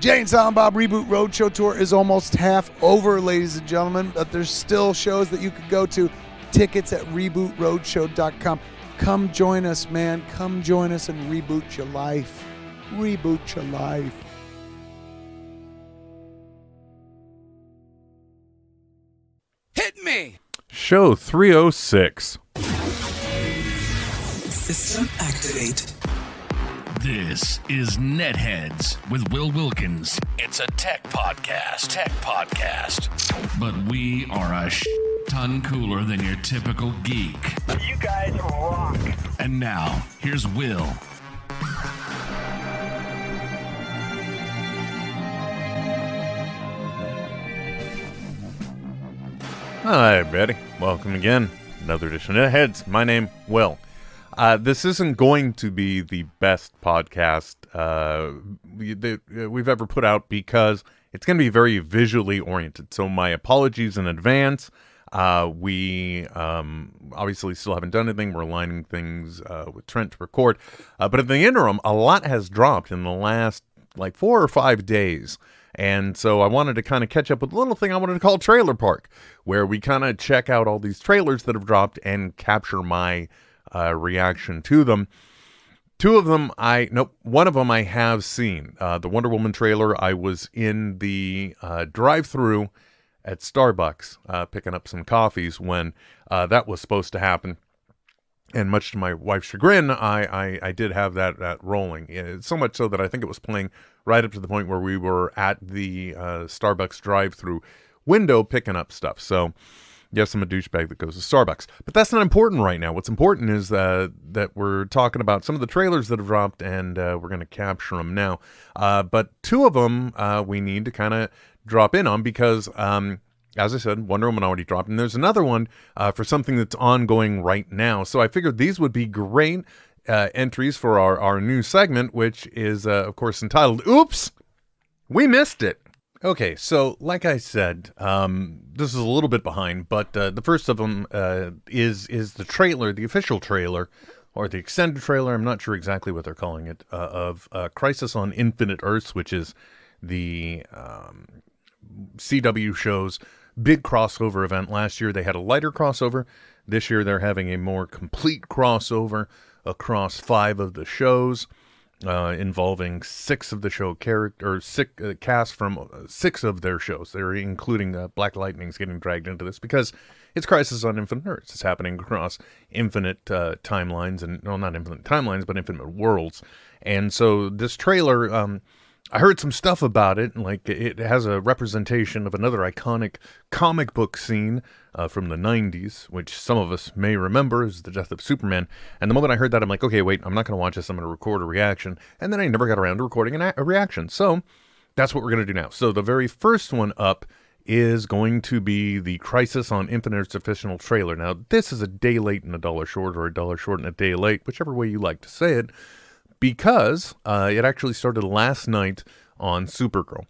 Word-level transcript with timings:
Jay 0.00 0.20
and 0.20 0.28
Silent 0.28 0.54
Bob 0.54 0.74
Reboot 0.74 1.06
Roadshow 1.06 1.52
Tour 1.52 1.76
is 1.76 1.92
almost 1.92 2.34
half 2.34 2.70
over, 2.82 3.20
ladies 3.20 3.56
and 3.56 3.66
gentlemen, 3.66 4.12
but 4.14 4.30
there's 4.30 4.50
still 4.50 4.94
shows 4.94 5.28
that 5.30 5.40
you 5.40 5.50
could 5.50 5.68
go 5.68 5.86
to. 5.86 6.08
Tickets 6.52 6.92
at 6.92 7.02
rebootroadshow.com. 7.06 8.60
Come 8.98 9.32
join 9.32 9.66
us, 9.66 9.90
man. 9.90 10.22
Come 10.30 10.62
join 10.62 10.92
us 10.92 11.08
and 11.08 11.18
reboot 11.30 11.76
your 11.76 11.86
life. 11.86 12.44
Reboot 12.92 13.54
your 13.56 13.64
life. 13.64 14.14
Hit 19.74 19.96
me! 20.04 20.38
Show 20.68 21.16
306. 21.16 22.38
System 24.48 25.08
activate. 25.18 25.97
This 27.02 27.60
is 27.68 27.96
Netheads 27.98 28.96
with 29.10 29.30
Will 29.32 29.50
Wilkins. 29.52 30.18
It's 30.38 30.58
a 30.60 30.66
tech 30.66 31.02
podcast. 31.04 31.88
Tech 31.88 32.10
podcast. 32.22 33.08
But 33.60 33.74
we 33.90 34.26
are 34.30 34.52
a 34.66 34.70
sh- 34.70 34.84
ton 35.28 35.62
cooler 35.62 36.02
than 36.04 36.22
your 36.24 36.36
typical 36.36 36.92
geek. 37.04 37.36
You 37.86 37.96
guys 38.00 38.32
rock. 38.40 38.98
And 39.38 39.60
now, 39.60 40.02
here's 40.20 40.46
Will. 40.48 40.88
Hi, 49.82 50.18
everybody. 50.18 50.56
Welcome 50.80 51.14
again. 51.14 51.50
Another 51.82 52.08
edition 52.08 52.36
of 52.36 52.50
Heads. 52.50 52.86
My 52.86 53.04
name, 53.04 53.28
Will. 53.46 53.78
Uh, 54.38 54.56
this 54.56 54.84
isn't 54.84 55.16
going 55.16 55.52
to 55.52 55.68
be 55.68 56.00
the 56.00 56.22
best 56.38 56.72
podcast 56.80 57.56
uh, 57.74 58.32
that 58.94 59.20
uh, 59.36 59.50
we've 59.50 59.68
ever 59.68 59.84
put 59.84 60.04
out 60.04 60.28
because 60.28 60.84
it's 61.12 61.26
going 61.26 61.36
to 61.36 61.42
be 61.42 61.48
very 61.48 61.80
visually 61.80 62.38
oriented. 62.38 62.94
So, 62.94 63.08
my 63.08 63.30
apologies 63.30 63.98
in 63.98 64.06
advance. 64.06 64.70
Uh, 65.10 65.50
we 65.52 66.26
um, 66.28 66.92
obviously 67.16 67.52
still 67.56 67.74
haven't 67.74 67.90
done 67.90 68.08
anything. 68.08 68.32
We're 68.32 68.42
aligning 68.42 68.84
things 68.84 69.40
uh, 69.40 69.72
with 69.74 69.86
Trent 69.86 70.12
to 70.12 70.18
record. 70.20 70.56
Uh, 71.00 71.08
but 71.08 71.18
in 71.18 71.26
the 71.26 71.44
interim, 71.44 71.80
a 71.82 71.92
lot 71.92 72.24
has 72.24 72.48
dropped 72.48 72.92
in 72.92 73.02
the 73.02 73.10
last 73.10 73.64
like 73.96 74.14
four 74.14 74.40
or 74.40 74.48
five 74.48 74.86
days. 74.86 75.36
And 75.74 76.16
so 76.16 76.42
I 76.42 76.46
wanted 76.46 76.74
to 76.74 76.82
kind 76.82 77.02
of 77.02 77.10
catch 77.10 77.32
up 77.32 77.40
with 77.40 77.52
a 77.52 77.58
little 77.58 77.74
thing 77.74 77.92
I 77.92 77.96
wanted 77.96 78.14
to 78.14 78.20
call 78.20 78.38
Trailer 78.38 78.74
Park, 78.74 79.08
where 79.42 79.66
we 79.66 79.80
kind 79.80 80.04
of 80.04 80.16
check 80.18 80.48
out 80.48 80.68
all 80.68 80.78
these 80.78 81.00
trailers 81.00 81.42
that 81.44 81.56
have 81.56 81.66
dropped 81.66 81.98
and 82.04 82.36
capture 82.36 82.82
my 82.82 83.28
uh, 83.74 83.94
reaction 83.94 84.62
to 84.62 84.84
them. 84.84 85.08
Two 85.98 86.16
of 86.16 86.26
them, 86.26 86.52
I 86.56 86.88
nope. 86.92 87.14
One 87.22 87.48
of 87.48 87.54
them 87.54 87.70
I 87.70 87.82
have 87.82 88.24
seen. 88.24 88.76
Uh, 88.78 88.98
the 88.98 89.08
Wonder 89.08 89.28
Woman 89.28 89.52
trailer. 89.52 90.00
I 90.00 90.12
was 90.12 90.48
in 90.52 90.98
the 90.98 91.56
uh, 91.60 91.86
drive-through 91.90 92.70
at 93.24 93.40
Starbucks 93.40 94.18
uh, 94.28 94.44
picking 94.46 94.74
up 94.74 94.86
some 94.86 95.04
coffees 95.04 95.58
when 95.58 95.92
uh, 96.30 96.46
that 96.46 96.68
was 96.68 96.80
supposed 96.80 97.12
to 97.12 97.18
happen. 97.18 97.56
And 98.54 98.70
much 98.70 98.92
to 98.92 98.98
my 98.98 99.12
wife's 99.12 99.48
chagrin, 99.48 99.90
I, 99.90 100.24
I, 100.24 100.58
I 100.62 100.72
did 100.72 100.92
have 100.92 101.12
that, 101.14 101.38
that 101.38 101.62
rolling. 101.62 102.06
Yeah, 102.08 102.36
so 102.40 102.56
much 102.56 102.76
so 102.76 102.88
that 102.88 103.00
I 103.00 103.08
think 103.08 103.22
it 103.22 103.26
was 103.26 103.38
playing 103.38 103.70
right 104.06 104.24
up 104.24 104.32
to 104.32 104.40
the 104.40 104.48
point 104.48 104.68
where 104.68 104.80
we 104.80 104.96
were 104.96 105.38
at 105.38 105.58
the 105.60 106.14
uh, 106.16 106.44
Starbucks 106.44 107.00
drive-through 107.02 107.60
window 108.06 108.42
picking 108.42 108.76
up 108.76 108.90
stuff. 108.90 109.20
So, 109.20 109.52
yes, 110.12 110.34
I'm 110.34 110.42
a 110.42 110.46
douchebag 110.46 110.88
that 110.88 110.98
goes 110.98 111.14
to 111.14 111.36
Starbucks, 111.36 111.66
but 111.84 111.94
that's 111.94 112.12
not 112.12 112.22
important 112.22 112.62
right 112.62 112.80
now. 112.80 112.92
What's 112.92 113.08
important 113.08 113.50
is 113.50 113.72
uh, 113.72 114.08
that 114.30 114.56
we're 114.56 114.86
talking 114.86 115.20
about 115.20 115.44
some 115.44 115.54
of 115.54 115.60
the 115.60 115.66
trailers 115.66 116.08
that 116.08 116.18
have 116.18 116.26
dropped, 116.26 116.62
and 116.62 116.98
uh, 116.98 117.18
we're 117.20 117.28
going 117.28 117.40
to 117.40 117.46
capture 117.46 117.96
them 117.96 118.14
now. 118.14 118.40
Uh, 118.74 119.02
but 119.02 119.30
two 119.42 119.66
of 119.66 119.74
them 119.74 120.12
uh, 120.16 120.42
we 120.46 120.60
need 120.60 120.84
to 120.84 120.90
kind 120.90 121.14
of 121.14 121.30
drop 121.66 121.94
in 121.94 122.06
on 122.06 122.22
because. 122.22 122.68
Um, 122.76 123.20
as 123.56 123.74
I 123.74 123.78
said, 123.78 124.06
Wonder 124.06 124.28
Woman 124.28 124.44
already 124.44 124.62
dropped, 124.62 124.88
and 124.88 125.00
there's 125.00 125.16
another 125.16 125.42
one 125.42 125.68
uh, 125.96 126.12
for 126.12 126.22
something 126.22 126.56
that's 126.56 126.76
ongoing 126.76 127.42
right 127.42 127.66
now. 127.72 128.04
So 128.04 128.20
I 128.20 128.28
figured 128.28 128.56
these 128.56 128.78
would 128.78 128.92
be 128.92 129.06
great 129.06 129.64
uh, 130.06 130.28
entries 130.32 130.76
for 130.76 131.00
our, 131.00 131.18
our 131.18 131.40
new 131.40 131.62
segment, 131.62 132.14
which 132.14 132.46
is, 132.48 132.86
of 132.86 133.16
course, 133.16 133.42
entitled 133.42 133.84
Oops, 133.84 134.30
We 135.08 135.26
Missed 135.26 135.64
It. 135.64 135.80
Okay, 136.24 136.56
so 136.56 136.96
like 136.98 137.24
I 137.24 137.36
said, 137.36 137.92
um, 137.96 138.58
this 138.72 138.92
is 138.92 139.00
a 139.00 139.06
little 139.06 139.28
bit 139.28 139.44
behind, 139.44 139.88
but 139.88 140.16
uh, 140.16 140.30
the 140.30 140.42
first 140.42 140.68
of 140.68 140.76
them 140.76 141.06
uh, 141.12 141.50
is 141.68 142.08
is 142.08 142.34
the 142.34 142.44
trailer, 142.44 142.92
the 142.92 143.04
official 143.04 143.38
trailer, 143.38 143.88
or 144.34 144.48
the 144.48 144.58
extended 144.58 145.00
trailer. 145.00 145.34
I'm 145.34 145.44
not 145.44 145.62
sure 145.62 145.76
exactly 145.76 146.10
what 146.10 146.24
they're 146.24 146.34
calling 146.34 146.66
it, 146.66 146.82
uh, 146.92 146.96
of 146.96 147.48
uh, 147.52 147.68
Crisis 147.68 148.16
on 148.16 148.32
Infinite 148.32 148.80
Earths, 148.82 149.14
which 149.14 149.32
is 149.32 149.54
the 150.02 150.64
um, 150.72 151.26
CW 152.16 152.74
show's 152.74 153.20
big 153.60 153.82
crossover 153.82 154.44
event. 154.44 154.70
Last 154.70 155.00
year 155.00 155.12
they 155.12 155.22
had 155.22 155.36
a 155.36 155.40
lighter 155.40 155.70
crossover. 155.70 156.24
This 156.66 156.90
year 156.90 157.04
they're 157.04 157.20
having 157.20 157.52
a 157.52 157.58
more 157.58 157.86
complete 157.86 158.48
crossover 158.48 159.26
across 159.64 160.18
five 160.18 160.58
of 160.58 160.74
the 160.74 160.84
shows, 160.84 161.46
uh, 162.06 162.34
involving 162.38 163.02
six 163.02 163.50
of 163.50 163.62
the 163.62 163.70
show 163.70 163.94
character 163.94 164.54
or 164.54 164.60
six 164.60 165.02
uh, 165.02 165.14
cast 165.20 165.54
from 165.54 165.78
uh, 165.78 166.06
six 166.06 166.44
of 166.44 166.60
their 166.60 166.78
shows. 166.78 167.12
They're 167.12 167.34
including 167.34 167.96
uh, 167.96 168.08
Black 168.08 168.36
Lightning's 168.36 168.78
getting 168.78 168.98
dragged 168.98 169.26
into 169.26 169.44
this 169.44 169.58
because 169.58 169.92
it's 170.34 170.46
Crisis 170.46 170.84
on 170.84 170.98
Infinite 170.98 171.26
Earths. 171.26 171.52
It's 171.52 171.62
happening 171.62 171.94
across 171.94 172.38
infinite 172.70 173.30
uh, 173.30 173.56
timelines 173.64 174.22
and 174.22 174.40
well, 174.42 174.58
not 174.58 174.76
infinite 174.76 175.04
timelines, 175.04 175.44
but 175.44 175.56
infinite 175.56 175.88
worlds. 175.88 176.42
And 176.82 177.12
so 177.12 177.48
this 177.48 177.76
trailer. 177.76 178.32
Um, 178.32 178.62
I 179.10 179.20
heard 179.20 179.40
some 179.40 179.52
stuff 179.52 179.80
about 179.80 180.18
it, 180.18 180.36
like 180.36 180.68
it 180.68 180.98
has 180.98 181.24
a 181.24 181.40
representation 181.40 182.26
of 182.26 182.34
another 182.34 182.58
iconic 182.58 183.16
comic 183.50 183.94
book 183.94 184.18
scene 184.18 184.62
uh, 184.94 185.08
from 185.08 185.30
the 185.30 185.36
90s, 185.36 186.04
which 186.10 186.36
some 186.36 186.58
of 186.58 186.70
us 186.70 186.92
may 186.94 187.16
remember 187.16 187.64
as 187.64 187.82
the 187.82 187.90
death 187.90 188.12
of 188.12 188.20
Superman. 188.20 188.68
And 189.00 189.10
the 189.10 189.14
moment 189.14 189.32
I 189.32 189.36
heard 189.36 189.50
that, 189.52 189.62
I'm 189.62 189.68
like, 189.68 189.82
okay, 189.82 190.02
wait, 190.02 190.20
I'm 190.24 190.34
not 190.34 190.44
going 190.44 190.52
to 190.52 190.60
watch 190.60 190.76
this. 190.76 190.90
I'm 190.90 190.96
going 190.96 191.04
to 191.04 191.10
record 191.10 191.40
a 191.40 191.46
reaction. 191.46 191.98
And 192.20 192.30
then 192.30 192.40
I 192.40 192.48
never 192.48 192.66
got 192.66 192.78
around 192.78 192.98
to 192.98 193.02
recording 193.02 193.34
a-, 193.40 193.54
a 193.56 193.64
reaction. 193.64 194.10
So 194.10 194.42
that's 194.94 195.14
what 195.14 195.24
we're 195.24 195.30
going 195.30 195.46
to 195.46 195.52
do 195.52 195.58
now. 195.58 195.70
So 195.70 195.90
the 195.90 196.02
very 196.02 196.26
first 196.26 196.74
one 196.74 196.92
up 196.98 197.24
is 197.64 198.04
going 198.04 198.42
to 198.42 198.60
be 198.60 198.98
the 198.98 199.16
Crisis 199.18 199.72
on 199.72 199.88
Infinite 199.88 200.18
Earths 200.18 200.34
official 200.34 200.76
trailer. 200.76 201.16
Now, 201.16 201.36
this 201.48 201.72
is 201.72 201.80
a 201.80 201.86
day 201.86 202.18
late 202.18 202.44
and 202.44 202.54
a 202.54 202.58
dollar 202.58 202.84
short, 202.84 203.16
or 203.16 203.24
a 203.24 203.32
dollar 203.32 203.56
short 203.56 203.80
and 203.80 203.88
a 203.88 203.92
day 203.92 204.14
late, 204.14 204.46
whichever 204.46 204.74
way 204.74 204.88
you 204.88 204.98
like 204.98 205.22
to 205.22 205.28
say 205.30 205.52
it 205.52 205.70
because 206.40 207.14
uh, 207.24 207.50
it 207.52 207.64
actually 207.64 207.94
started 207.94 208.24
last 208.24 208.68
night 208.68 209.04
on 209.38 209.66
Supergirl. 209.66 210.26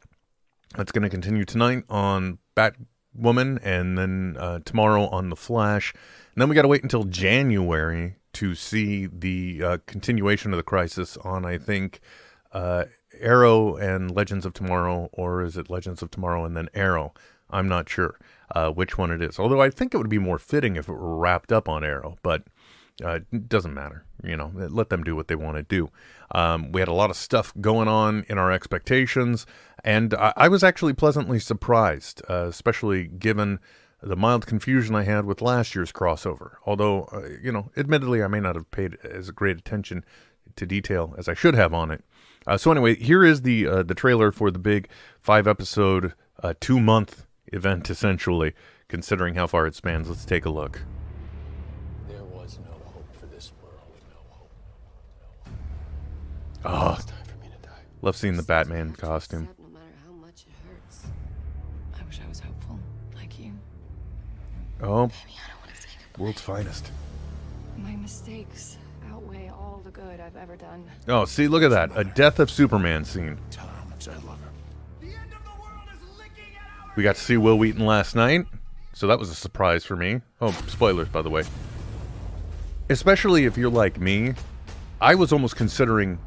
It's 0.76 0.92
going 0.92 1.02
to 1.02 1.08
continue 1.08 1.44
tonight 1.44 1.84
on 1.88 2.38
Batwoman 2.56 3.58
and 3.62 3.96
then 3.96 4.36
uh, 4.38 4.60
tomorrow 4.64 5.06
on 5.08 5.30
The 5.30 5.36
Flash. 5.36 5.92
And 6.34 6.42
then 6.42 6.48
we 6.48 6.54
got 6.54 6.62
to 6.62 6.68
wait 6.68 6.82
until 6.82 7.04
January 7.04 8.16
to 8.34 8.54
see 8.54 9.06
the 9.06 9.62
uh, 9.62 9.78
continuation 9.86 10.52
of 10.52 10.58
the 10.58 10.62
crisis 10.62 11.16
on, 11.18 11.44
I 11.44 11.58
think, 11.58 12.00
uh, 12.52 12.84
Arrow 13.18 13.76
and 13.76 14.14
Legends 14.14 14.46
of 14.46 14.52
Tomorrow, 14.52 15.08
or 15.12 15.42
is 15.42 15.56
it 15.56 15.70
Legends 15.70 16.02
of 16.02 16.10
Tomorrow 16.10 16.44
and 16.44 16.56
then 16.56 16.68
Arrow? 16.74 17.14
I'm 17.50 17.68
not 17.68 17.88
sure 17.88 18.18
uh, 18.54 18.70
which 18.70 18.98
one 18.98 19.10
it 19.10 19.22
is. 19.22 19.38
Although 19.38 19.62
I 19.62 19.70
think 19.70 19.94
it 19.94 19.98
would 19.98 20.08
be 20.08 20.18
more 20.18 20.38
fitting 20.38 20.76
if 20.76 20.88
it 20.88 20.92
were 20.92 21.16
wrapped 21.16 21.50
up 21.50 21.68
on 21.68 21.82
Arrow, 21.82 22.16
but 22.22 22.44
uh, 23.04 23.20
it 23.32 23.48
doesn't 23.48 23.74
matter. 23.74 24.04
You 24.22 24.36
know, 24.36 24.50
let 24.54 24.90
them 24.90 25.04
do 25.04 25.14
what 25.14 25.28
they 25.28 25.36
want 25.36 25.56
to 25.56 25.62
do. 25.62 25.90
Um, 26.32 26.72
we 26.72 26.80
had 26.80 26.88
a 26.88 26.92
lot 26.92 27.10
of 27.10 27.16
stuff 27.16 27.52
going 27.60 27.88
on 27.88 28.24
in 28.28 28.38
our 28.38 28.50
expectations, 28.50 29.46
and 29.84 30.12
I, 30.14 30.32
I 30.36 30.48
was 30.48 30.64
actually 30.64 30.92
pleasantly 30.92 31.38
surprised, 31.38 32.22
uh, 32.28 32.46
especially 32.48 33.04
given 33.04 33.60
the 34.02 34.16
mild 34.16 34.46
confusion 34.46 34.94
I 34.94 35.02
had 35.02 35.24
with 35.24 35.42
last 35.42 35.74
year's 35.74 35.92
crossover. 35.92 36.52
Although, 36.66 37.04
uh, 37.12 37.28
you 37.42 37.52
know, 37.52 37.70
admittedly, 37.76 38.22
I 38.22 38.28
may 38.28 38.40
not 38.40 38.54
have 38.56 38.70
paid 38.70 38.96
as 39.04 39.30
great 39.30 39.56
attention 39.56 40.04
to 40.56 40.66
detail 40.66 41.14
as 41.18 41.28
I 41.28 41.34
should 41.34 41.54
have 41.54 41.72
on 41.72 41.90
it. 41.90 42.04
Uh, 42.46 42.56
so 42.56 42.70
anyway, 42.70 42.94
here 42.96 43.24
is 43.24 43.42
the 43.42 43.66
uh, 43.66 43.82
the 43.82 43.94
trailer 43.94 44.32
for 44.32 44.50
the 44.50 44.58
big 44.58 44.88
five 45.20 45.46
episode, 45.46 46.14
uh, 46.42 46.54
two 46.60 46.80
month 46.80 47.26
event, 47.52 47.90
essentially, 47.90 48.54
considering 48.88 49.34
how 49.34 49.46
far 49.46 49.66
it 49.66 49.74
spans. 49.74 50.08
Let's 50.08 50.24
take 50.24 50.44
a 50.44 50.50
look. 50.50 50.82
There 52.08 52.24
was 52.24 52.58
no 52.64 52.72
hope 52.72 53.12
for 53.18 53.26
this 53.26 53.52
world. 53.62 53.74
No 54.10 54.16
hope. 54.30 54.50
Oh, 56.70 56.94
It's 56.98 57.04
time 57.06 57.16
for 57.24 57.36
me 57.42 57.48
to 57.50 57.66
die. 57.66 57.72
love 58.02 58.14
seeing 58.16 58.36
the 58.36 58.42
Batman 58.42 58.92
costume. 58.92 59.48
No 59.58 59.68
matter 59.70 59.86
how 60.06 60.12
much 60.12 60.44
it 60.46 60.52
hurts. 60.68 61.06
I 61.98 62.04
wish 62.04 62.20
I 62.24 62.28
was 62.28 62.40
hopeful, 62.40 62.78
like 63.14 63.38
you. 63.38 63.52
Oh, 64.82 65.06
Maybe 65.06 65.38
I 65.44 65.48
don't 65.50 65.60
want 65.60 65.74
to 65.74 65.80
say 65.82 65.88
goodbye. 66.12 66.22
world's 66.24 66.40
finest. 66.42 66.90
My 67.78 67.92
mistakes 67.96 68.76
outweigh 69.10 69.48
all 69.48 69.80
the 69.84 69.90
good 69.90 70.20
I've 70.20 70.36
ever 70.36 70.56
done. 70.56 70.84
Oh, 71.08 71.24
see, 71.24 71.48
look 71.48 71.62
at 71.62 71.70
that. 71.70 71.90
A 71.94 72.04
death 72.04 72.38
of 72.38 72.50
Superman 72.50 73.04
scene. 73.04 73.38
Tell 73.50 73.66
her 73.66 73.72
how 73.82 73.88
much 73.88 74.06
I 74.08 74.12
love 74.26 74.38
her. 74.40 75.08
We 76.96 77.02
got 77.04 77.14
to 77.14 77.20
see 77.22 77.36
Wil 77.36 77.56
Wheaton 77.58 77.86
last 77.86 78.16
night, 78.16 78.44
so 78.92 79.06
that 79.06 79.18
was 79.20 79.30
a 79.30 79.34
surprise 79.34 79.84
for 79.84 79.94
me. 79.94 80.20
Oh, 80.40 80.50
spoilers, 80.66 81.08
by 81.08 81.22
the 81.22 81.30
way. 81.30 81.44
Especially 82.90 83.44
if 83.44 83.56
you're 83.56 83.70
like 83.70 84.00
me, 84.00 84.34
I 85.00 85.14
was 85.14 85.32
almost 85.32 85.54
considering 85.54 86.18